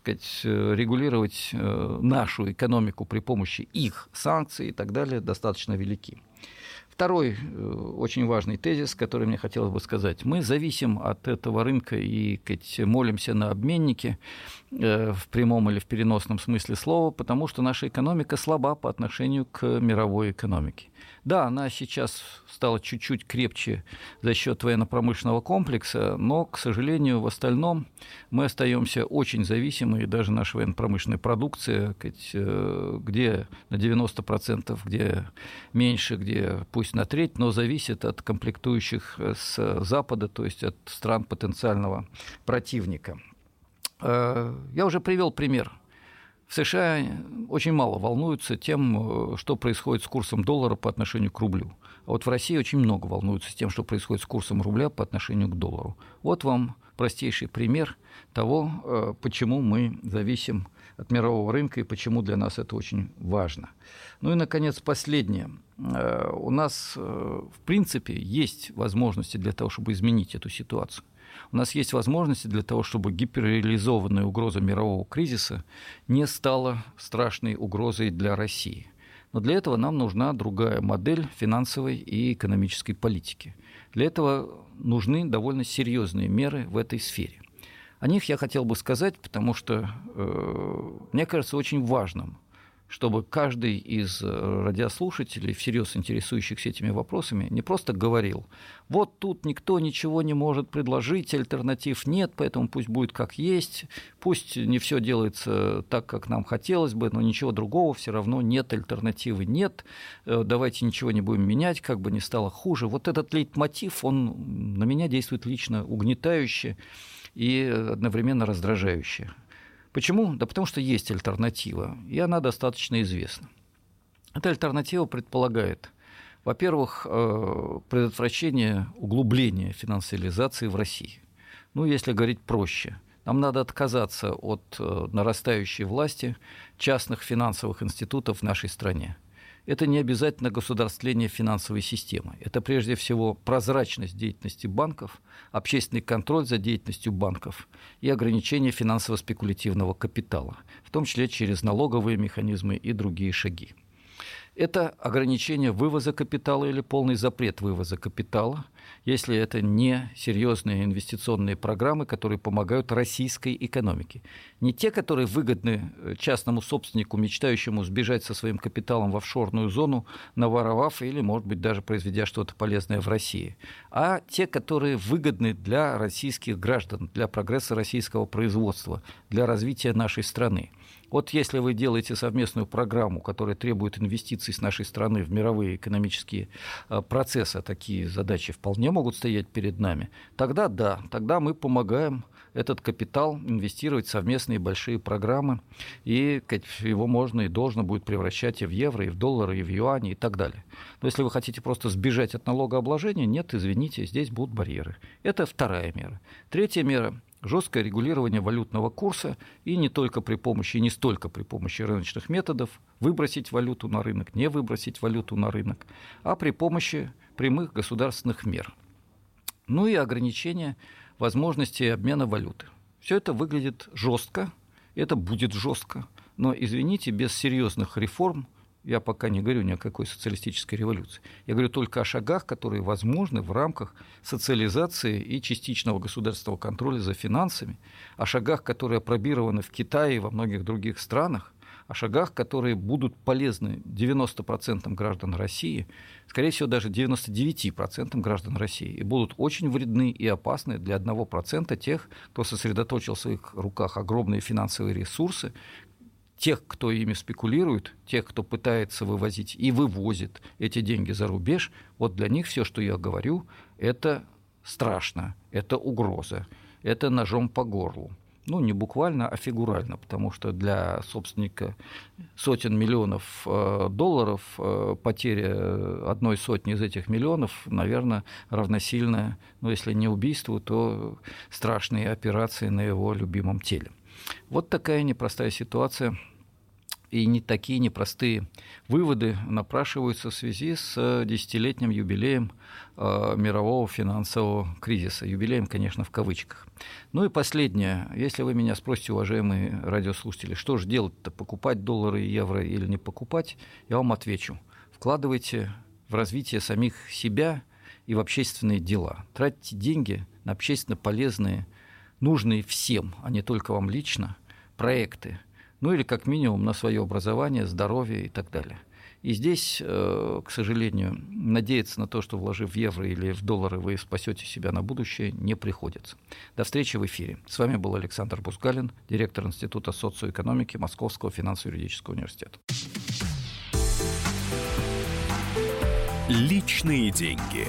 сказать, 0.04 0.74
регулировать 0.74 1.50
э, 1.52 1.98
нашу 2.02 2.52
экономику 2.52 3.04
при 3.06 3.20
помощи 3.20 3.62
их 3.72 4.08
санкций 4.12 4.68
и 4.68 4.72
так 4.72 4.92
далее, 4.92 5.20
достаточно 5.20 5.72
велики. 5.74 6.22
Второй 6.94 7.30
э, 7.32 7.72
очень 7.96 8.26
важный 8.26 8.56
тезис, 8.56 8.94
который 8.94 9.26
мне 9.26 9.36
хотелось 9.36 9.72
бы 9.72 9.80
сказать. 9.80 10.24
Мы 10.24 10.42
зависим 10.42 11.00
от 11.00 11.26
этого 11.26 11.64
рынка 11.64 11.96
и 11.96 12.38
молимся 12.84 13.34
на 13.34 13.50
обменники 13.50 14.16
э, 14.70 15.12
в 15.12 15.26
прямом 15.28 15.70
или 15.70 15.80
в 15.80 15.86
переносном 15.86 16.38
смысле 16.38 16.76
слова, 16.76 17.10
потому 17.10 17.48
что 17.48 17.62
наша 17.62 17.88
экономика 17.88 18.36
слаба 18.36 18.76
по 18.76 18.88
отношению 18.88 19.44
к 19.46 19.66
мировой 19.80 20.30
экономике. 20.30 20.86
Да, 21.24 21.46
она 21.46 21.70
сейчас 21.70 22.22
стала 22.46 22.78
чуть-чуть 22.78 23.26
крепче 23.26 23.82
за 24.20 24.34
счет 24.34 24.62
военно-промышленного 24.62 25.40
комплекса, 25.40 26.16
но, 26.18 26.44
к 26.44 26.58
сожалению, 26.58 27.20
в 27.20 27.26
остальном 27.26 27.86
мы 28.30 28.44
остаемся 28.44 29.06
очень 29.06 29.42
зависимы, 29.44 30.02
и 30.02 30.06
даже 30.06 30.32
наша 30.32 30.58
военно-промышленная 30.58 31.16
продукция, 31.16 31.96
э, 32.02 32.98
где 33.00 33.48
на 33.70 33.76
90%, 33.76 34.78
где 34.84 35.24
меньше, 35.72 36.16
где 36.16 36.66
пусть 36.72 36.94
на 36.94 37.06
треть, 37.06 37.38
но 37.38 37.52
зависит 37.52 38.04
от 38.04 38.20
комплектующих 38.20 39.18
с 39.18 39.80
Запада, 39.82 40.28
то 40.28 40.44
есть 40.44 40.62
от 40.62 40.76
стран 40.84 41.24
потенциального 41.24 42.06
противника. 42.44 43.18
Э, 44.02 44.54
я 44.74 44.84
уже 44.84 45.00
привел 45.00 45.30
пример 45.30 45.72
США 46.54 47.04
очень 47.48 47.72
мало 47.72 47.98
волнуются 47.98 48.56
тем, 48.56 49.32
э, 49.32 49.36
что 49.36 49.56
происходит 49.56 50.04
с 50.04 50.08
курсом 50.08 50.44
доллара 50.44 50.76
по 50.76 50.88
отношению 50.88 51.32
к 51.32 51.40
рублю. 51.40 51.72
А 52.06 52.10
вот 52.10 52.26
в 52.26 52.28
России 52.28 52.56
очень 52.56 52.78
много 52.78 53.06
волнуются 53.06 53.54
тем, 53.56 53.70
что 53.70 53.82
происходит 53.82 54.22
с 54.22 54.26
курсом 54.26 54.62
рубля 54.62 54.88
по 54.88 55.02
отношению 55.02 55.48
к 55.48 55.58
доллару. 55.58 55.96
Вот 56.22 56.44
вам 56.44 56.76
простейший 56.96 57.48
пример 57.48 57.96
того, 58.32 58.70
э, 58.84 59.14
почему 59.20 59.60
мы 59.60 59.98
зависим 60.04 60.68
от 60.96 61.10
мирового 61.10 61.52
рынка 61.52 61.80
и 61.80 61.82
почему 61.82 62.22
для 62.22 62.36
нас 62.36 62.60
это 62.60 62.76
очень 62.76 63.10
важно. 63.18 63.70
Ну 64.20 64.30
и, 64.30 64.36
наконец, 64.36 64.78
последнее. 64.78 65.50
Э, 65.78 66.30
у 66.32 66.50
нас, 66.50 66.94
в 66.94 67.60
принципе, 67.66 68.14
есть 68.16 68.70
возможности 68.76 69.38
для 69.38 69.52
того, 69.52 69.70
чтобы 69.70 69.90
изменить 69.92 70.36
эту 70.36 70.48
ситуацию 70.48 71.04
у 71.52 71.56
нас 71.56 71.74
есть 71.74 71.92
возможности 71.92 72.46
для 72.46 72.62
того, 72.62 72.82
чтобы 72.82 73.12
гиперреализованная 73.12 74.24
угроза 74.24 74.60
мирового 74.60 75.04
кризиса 75.04 75.64
не 76.08 76.26
стала 76.26 76.84
страшной 76.96 77.54
угрозой 77.54 78.10
для 78.10 78.36
России. 78.36 78.88
Но 79.32 79.40
для 79.40 79.56
этого 79.56 79.76
нам 79.76 79.98
нужна 79.98 80.32
другая 80.32 80.80
модель 80.80 81.26
финансовой 81.36 81.96
и 81.96 82.32
экономической 82.32 82.92
политики. 82.92 83.56
Для 83.92 84.06
этого 84.06 84.64
нужны 84.78 85.24
довольно 85.24 85.64
серьезные 85.64 86.28
меры 86.28 86.66
в 86.68 86.76
этой 86.76 87.00
сфере. 87.00 87.40
О 87.98 88.06
них 88.06 88.24
я 88.24 88.36
хотел 88.36 88.64
бы 88.64 88.76
сказать, 88.76 89.18
потому 89.18 89.54
что 89.54 89.90
э, 90.14 90.90
мне 91.12 91.26
кажется 91.26 91.56
очень 91.56 91.84
важным 91.84 92.38
чтобы 92.94 93.24
каждый 93.24 93.76
из 93.76 94.22
э, 94.22 94.62
радиослушателей, 94.62 95.52
всерьез 95.52 95.96
интересующихся 95.96 96.68
этими 96.68 96.90
вопросами, 96.90 97.48
не 97.50 97.60
просто 97.60 97.92
говорил, 97.92 98.46
вот 98.88 99.18
тут 99.18 99.44
никто 99.44 99.80
ничего 99.80 100.22
не 100.22 100.32
может 100.32 100.70
предложить, 100.70 101.34
альтернатив 101.34 102.06
нет, 102.06 102.34
поэтому 102.36 102.68
пусть 102.68 102.88
будет 102.88 103.10
как 103.10 103.36
есть, 103.36 103.86
пусть 104.20 104.54
не 104.54 104.78
все 104.78 105.00
делается 105.00 105.84
так, 105.88 106.06
как 106.06 106.28
нам 106.28 106.44
хотелось 106.44 106.94
бы, 106.94 107.10
но 107.12 107.20
ничего 107.20 107.50
другого 107.50 107.94
все 107.94 108.12
равно 108.12 108.40
нет, 108.42 108.72
альтернативы 108.72 109.44
нет, 109.44 109.84
э, 110.24 110.44
давайте 110.46 110.86
ничего 110.86 111.10
не 111.10 111.20
будем 111.20 111.42
менять, 111.42 111.80
как 111.80 111.98
бы 112.00 112.12
ни 112.12 112.20
стало 112.20 112.48
хуже. 112.48 112.86
Вот 112.86 113.08
этот 113.08 113.34
лейтмотив, 113.34 114.04
он 114.04 114.76
на 114.78 114.84
меня 114.84 115.08
действует 115.08 115.46
лично 115.46 115.84
угнетающе 115.84 116.76
и 117.34 117.74
одновременно 117.90 118.46
раздражающе. 118.46 119.32
Почему? 119.94 120.34
Да 120.34 120.44
потому 120.46 120.66
что 120.66 120.80
есть 120.80 121.12
альтернатива, 121.12 121.96
и 122.08 122.18
она 122.18 122.40
достаточно 122.40 123.00
известна. 123.02 123.48
Эта 124.34 124.48
альтернатива 124.48 125.04
предполагает, 125.06 125.88
во-первых, 126.42 127.06
э, 127.08 127.78
предотвращение 127.88 128.88
углубления 128.96 129.72
финансиализации 129.72 130.66
в 130.66 130.74
России. 130.74 131.22
Ну, 131.74 131.84
если 131.84 132.12
говорить 132.12 132.40
проще, 132.40 133.00
нам 133.24 133.38
надо 133.38 133.60
отказаться 133.60 134.32
от 134.32 134.64
э, 134.80 135.06
нарастающей 135.12 135.84
власти 135.84 136.36
частных 136.76 137.22
финансовых 137.22 137.80
институтов 137.80 138.40
в 138.40 138.42
нашей 138.42 138.70
стране 138.70 139.16
это 139.66 139.86
не 139.86 139.98
обязательно 139.98 140.50
государствление 140.50 141.28
финансовой 141.28 141.82
системы. 141.82 142.36
Это 142.40 142.60
прежде 142.60 142.94
всего 142.94 143.34
прозрачность 143.34 144.16
деятельности 144.16 144.66
банков, 144.66 145.22
общественный 145.52 146.02
контроль 146.02 146.46
за 146.46 146.58
деятельностью 146.58 147.12
банков 147.12 147.68
и 148.00 148.10
ограничение 148.10 148.72
финансово-спекулятивного 148.72 149.94
капитала, 149.94 150.58
в 150.82 150.90
том 150.90 151.04
числе 151.04 151.28
через 151.28 151.62
налоговые 151.62 152.16
механизмы 152.16 152.76
и 152.76 152.92
другие 152.92 153.32
шаги. 153.32 153.74
Это 154.56 154.90
ограничение 155.00 155.72
вывоза 155.72 156.12
капитала 156.12 156.64
или 156.64 156.80
полный 156.80 157.16
запрет 157.16 157.60
вывоза 157.60 157.96
капитала, 157.96 158.66
если 159.04 159.36
это 159.36 159.60
не 159.60 160.12
серьезные 160.14 160.84
инвестиционные 160.84 161.56
программы, 161.56 162.06
которые 162.06 162.38
помогают 162.38 162.92
российской 162.92 163.56
экономике. 163.58 164.22
Не 164.60 164.72
те, 164.72 164.92
которые 164.92 165.26
выгодны 165.26 165.92
э, 165.96 166.14
частному 166.16 166.62
собственнику, 166.62 167.16
мечтающему 167.16 167.82
сбежать 167.82 168.22
со 168.22 168.32
своим 168.32 168.58
капиталом 168.58 169.10
в 169.10 169.16
офшорную 169.16 169.70
зону, 169.70 170.06
наворовав 170.36 171.02
или, 171.02 171.20
может 171.20 171.48
быть, 171.48 171.60
даже 171.60 171.82
произведя 171.82 172.24
что-то 172.24 172.54
полезное 172.54 173.00
в 173.00 173.08
России, 173.08 173.56
а 173.90 174.20
те, 174.28 174.46
которые 174.46 174.96
выгодны 174.96 175.52
для 175.52 175.98
российских 175.98 176.60
граждан, 176.60 177.10
для 177.12 177.26
прогресса 177.26 177.74
российского 177.74 178.24
производства, 178.24 179.02
для 179.30 179.46
развития 179.46 179.92
нашей 179.94 180.22
страны. 180.22 180.70
Вот 181.14 181.30
если 181.30 181.60
вы 181.60 181.74
делаете 181.74 182.16
совместную 182.16 182.66
программу, 182.66 183.20
которая 183.20 183.54
требует 183.54 184.00
инвестиций 184.00 184.43
с 184.52 184.60
нашей 184.60 184.84
страны 184.84 185.22
в 185.22 185.30
мировые 185.30 185.76
экономические 185.76 186.48
а, 186.88 187.02
процессы, 187.02 187.56
а 187.56 187.62
такие 187.62 188.08
задачи 188.08 188.52
вполне 188.52 188.90
могут 188.90 189.16
стоять 189.16 189.48
перед 189.48 189.78
нами, 189.78 190.10
тогда 190.36 190.68
да, 190.68 191.00
тогда 191.10 191.40
мы 191.40 191.54
помогаем 191.54 192.24
этот 192.54 192.80
капитал 192.80 193.36
инвестировать 193.36 194.06
в 194.06 194.10
совместные 194.10 194.58
большие 194.58 194.98
программы, 194.98 195.60
и 196.04 196.40
его 196.80 197.06
можно 197.06 197.42
и 197.42 197.48
должно 197.48 197.82
будет 197.82 198.04
превращать 198.04 198.62
и 198.62 198.66
в 198.66 198.70
евро, 198.70 199.04
и 199.04 199.10
в 199.10 199.16
доллары, 199.16 199.58
и 199.58 199.62
в 199.62 199.68
юани, 199.68 200.12
и 200.12 200.14
так 200.14 200.36
далее. 200.36 200.64
Но 201.02 201.08
если 201.08 201.22
вы 201.22 201.30
хотите 201.30 201.60
просто 201.60 201.90
сбежать 201.90 202.34
от 202.34 202.46
налогообложения, 202.46 203.26
нет, 203.26 203.52
извините, 203.54 204.06
здесь 204.06 204.30
будут 204.30 204.54
барьеры. 204.54 204.96
Это 205.22 205.46
вторая 205.46 205.92
мера. 205.94 206.20
Третья 206.48 206.84
мера 206.84 207.20
жесткое 207.44 207.82
регулирование 207.82 208.40
валютного 208.40 208.90
курса 208.90 209.36
и 209.64 209.76
не 209.76 209.88
только 209.88 210.20
при 210.20 210.36
помощи, 210.36 210.78
не 210.78 210.90
столько 210.90 211.28
при 211.28 211.42
помощи 211.42 211.82
рыночных 211.82 212.28
методов 212.28 212.80
выбросить 213.00 213.52
валюту 213.52 213.88
на 213.88 214.02
рынок, 214.02 214.34
не 214.34 214.48
выбросить 214.48 215.02
валюту 215.02 215.36
на 215.36 215.50
рынок, 215.50 215.86
а 216.22 216.36
при 216.36 216.50
помощи 216.50 217.12
прямых 217.36 217.72
государственных 217.72 218.44
мер. 218.44 218.74
Ну 219.66 219.86
и 219.86 219.94
ограничение 219.94 220.76
возможности 221.18 221.84
обмена 221.84 222.26
валюты. 222.26 222.66
Все 223.00 223.16
это 223.16 223.32
выглядит 223.32 223.88
жестко, 223.92 224.52
это 224.94 225.16
будет 225.16 225.52
жестко, 225.52 226.06
но, 226.36 226.54
извините, 226.56 227.10
без 227.10 227.34
серьезных 227.34 227.96
реформ 227.96 228.46
я 228.84 229.00
пока 229.00 229.28
не 229.30 229.40
говорю 229.40 229.62
ни 229.62 229.72
о 229.72 229.76
какой 229.76 230.06
социалистической 230.06 230.78
революции. 230.78 231.22
Я 231.46 231.54
говорю 231.54 231.70
только 231.70 232.02
о 232.02 232.04
шагах, 232.04 232.46
которые 232.46 232.82
возможны 232.82 233.40
в 233.40 233.50
рамках 233.50 233.94
социализации 234.22 235.20
и 235.20 235.40
частичного 235.40 235.98
государственного 235.98 236.58
контроля 236.58 236.98
за 237.00 237.14
финансами, 237.14 237.78
о 238.16 238.26
шагах, 238.26 238.62
которые 238.62 238.98
опробированы 238.98 239.62
в 239.62 239.70
Китае 239.70 240.16
и 240.16 240.20
во 240.20 240.30
многих 240.30 240.64
других 240.64 240.98
странах, 240.98 241.54
о 241.86 241.94
шагах, 241.94 242.32
которые 242.32 242.74
будут 242.74 243.14
полезны 243.16 243.82
90% 243.84 244.88
граждан 244.94 245.34
России, 245.34 245.86
скорее 246.26 246.50
всего, 246.50 246.66
даже 246.66 246.88
99% 246.88 248.20
граждан 248.20 248.56
России, 248.56 248.88
и 248.88 249.02
будут 249.02 249.34
очень 249.36 249.70
вредны 249.70 250.10
и 250.10 250.26
опасны 250.26 250.78
для 250.78 250.96
1% 250.96 251.76
тех, 251.76 252.08
кто 252.32 252.44
сосредоточил 252.44 253.14
в 253.14 253.20
своих 253.20 253.52
руках 253.54 253.96
огромные 253.96 254.40
финансовые 254.40 254.94
ресурсы, 254.94 255.52
тех, 256.36 256.66
кто 256.66 256.90
ими 256.90 257.12
спекулирует, 257.12 257.94
тех, 258.06 258.24
кто 258.24 258.42
пытается 258.42 259.04
вывозить 259.04 259.56
и 259.58 259.70
вывозит 259.70 260.42
эти 260.58 260.80
деньги 260.80 261.12
за 261.12 261.26
рубеж, 261.26 261.72
вот 261.98 262.16
для 262.16 262.28
них 262.28 262.46
все, 262.46 262.64
что 262.64 262.82
я 262.82 262.96
говорю, 262.96 263.46
это 263.78 264.24
страшно, 264.62 265.34
это 265.50 265.76
угроза, 265.76 266.46
это 266.82 267.10
ножом 267.10 267.48
по 267.48 267.64
горлу. 267.64 268.10
Ну, 268.46 268.60
не 268.60 268.74
буквально, 268.74 269.26
а 269.26 269.36
фигурально, 269.36 269.96
потому 269.96 270.30
что 270.30 270.52
для 270.52 271.00
собственника 271.02 271.74
сотен 272.36 272.78
миллионов 272.78 273.42
э, 273.46 273.88
долларов 273.90 274.42
э, 274.58 274.96
потеря 275.02 276.10
одной 276.10 276.36
сотни 276.36 276.74
из 276.74 276.82
этих 276.82 277.08
миллионов, 277.08 277.62
наверное, 277.64 278.22
равносильно, 278.50 279.38
ну, 279.62 279.70
если 279.70 279.94
не 279.94 280.08
убийству, 280.08 280.60
то 280.60 281.18
страшные 281.48 282.10
операции 282.10 282.68
на 282.68 282.82
его 282.82 283.14
любимом 283.14 283.60
теле. 283.60 283.90
Вот 284.48 284.68
такая 284.68 285.02
непростая 285.02 285.50
ситуация 285.50 286.16
и 287.14 287.26
не 287.26 287.40
такие 287.40 287.78
непростые 287.78 288.48
выводы 288.88 289.36
напрашиваются 289.46 290.30
в 290.30 290.34
связи 290.34 290.74
с 290.74 290.94
э, 290.96 291.24
десятилетним 291.24 291.90
юбилеем 291.90 292.50
э, 292.96 293.34
мирового 293.36 293.86
финансового 293.86 294.74
кризиса. 294.80 295.24
Юбилеем, 295.24 295.68
конечно, 295.68 296.02
в 296.02 296.10
кавычках. 296.10 296.66
Ну 297.12 297.24
и 297.24 297.28
последнее. 297.28 298.10
Если 298.16 298.42
вы 298.42 298.54
меня 298.54 298.74
спросите, 298.74 299.12
уважаемые 299.12 299.78
радиослушатели, 299.84 300.54
что 300.54 300.76
же 300.76 300.88
делать-то, 300.88 301.30
покупать 301.30 301.84
доллары 301.84 302.24
и 302.24 302.32
евро 302.32 302.64
или 302.64 302.86
не 302.86 302.96
покупать, 302.96 303.56
я 303.88 303.98
вам 303.98 304.12
отвечу. 304.12 304.58
Вкладывайте 304.90 305.72
в 306.08 306.16
развитие 306.16 306.60
самих 306.60 307.10
себя 307.10 307.62
и 308.06 308.16
в 308.16 308.18
общественные 308.18 308.80
дела. 308.80 309.24
Тратьте 309.34 309.76
деньги 309.76 310.26
на 310.42 310.50
общественно 310.50 310.96
полезные 310.96 311.66
нужные 312.24 312.62
всем, 312.62 313.14
а 313.22 313.30
не 313.30 313.42
только 313.42 313.72
вам 313.72 313.88
лично, 313.90 314.36
проекты, 314.76 315.38
ну 315.80 315.92
или 315.92 316.02
как 316.02 316.26
минимум 316.26 316.64
на 316.64 316.72
свое 316.72 317.02
образование, 317.02 317.66
здоровье 317.66 318.24
и 318.24 318.28
так 318.28 318.50
далее. 318.50 318.78
И 319.22 319.32
здесь, 319.32 319.80
э, 319.82 320.42
к 320.44 320.50
сожалению, 320.50 321.16
надеяться 321.30 321.98
на 321.98 322.06
то, 322.06 322.20
что 322.20 322.36
вложив 322.36 322.72
в 322.72 322.76
евро 322.76 323.08
или 323.08 323.32
в 323.32 323.42
доллары 323.42 323.78
вы 323.78 323.96
спасете 323.96 324.44
себя 324.44 324.70
на 324.70 324.82
будущее, 324.82 325.32
не 325.32 325.54
приходится. 325.54 326.16
До 326.56 326.64
встречи 326.64 326.98
в 326.98 327.06
эфире. 327.06 327.38
С 327.46 327.58
вами 327.58 327.76
был 327.76 327.94
Александр 327.94 328.42
Бусгалин, 328.42 328.92
директор 329.08 329.46
Института 329.46 329.92
социоэкономики 329.92 330.76
Московского 330.76 331.30
финансово-юридического 331.30 332.14
университета. 332.14 332.58
Личные 336.28 337.10
деньги. 337.10 337.68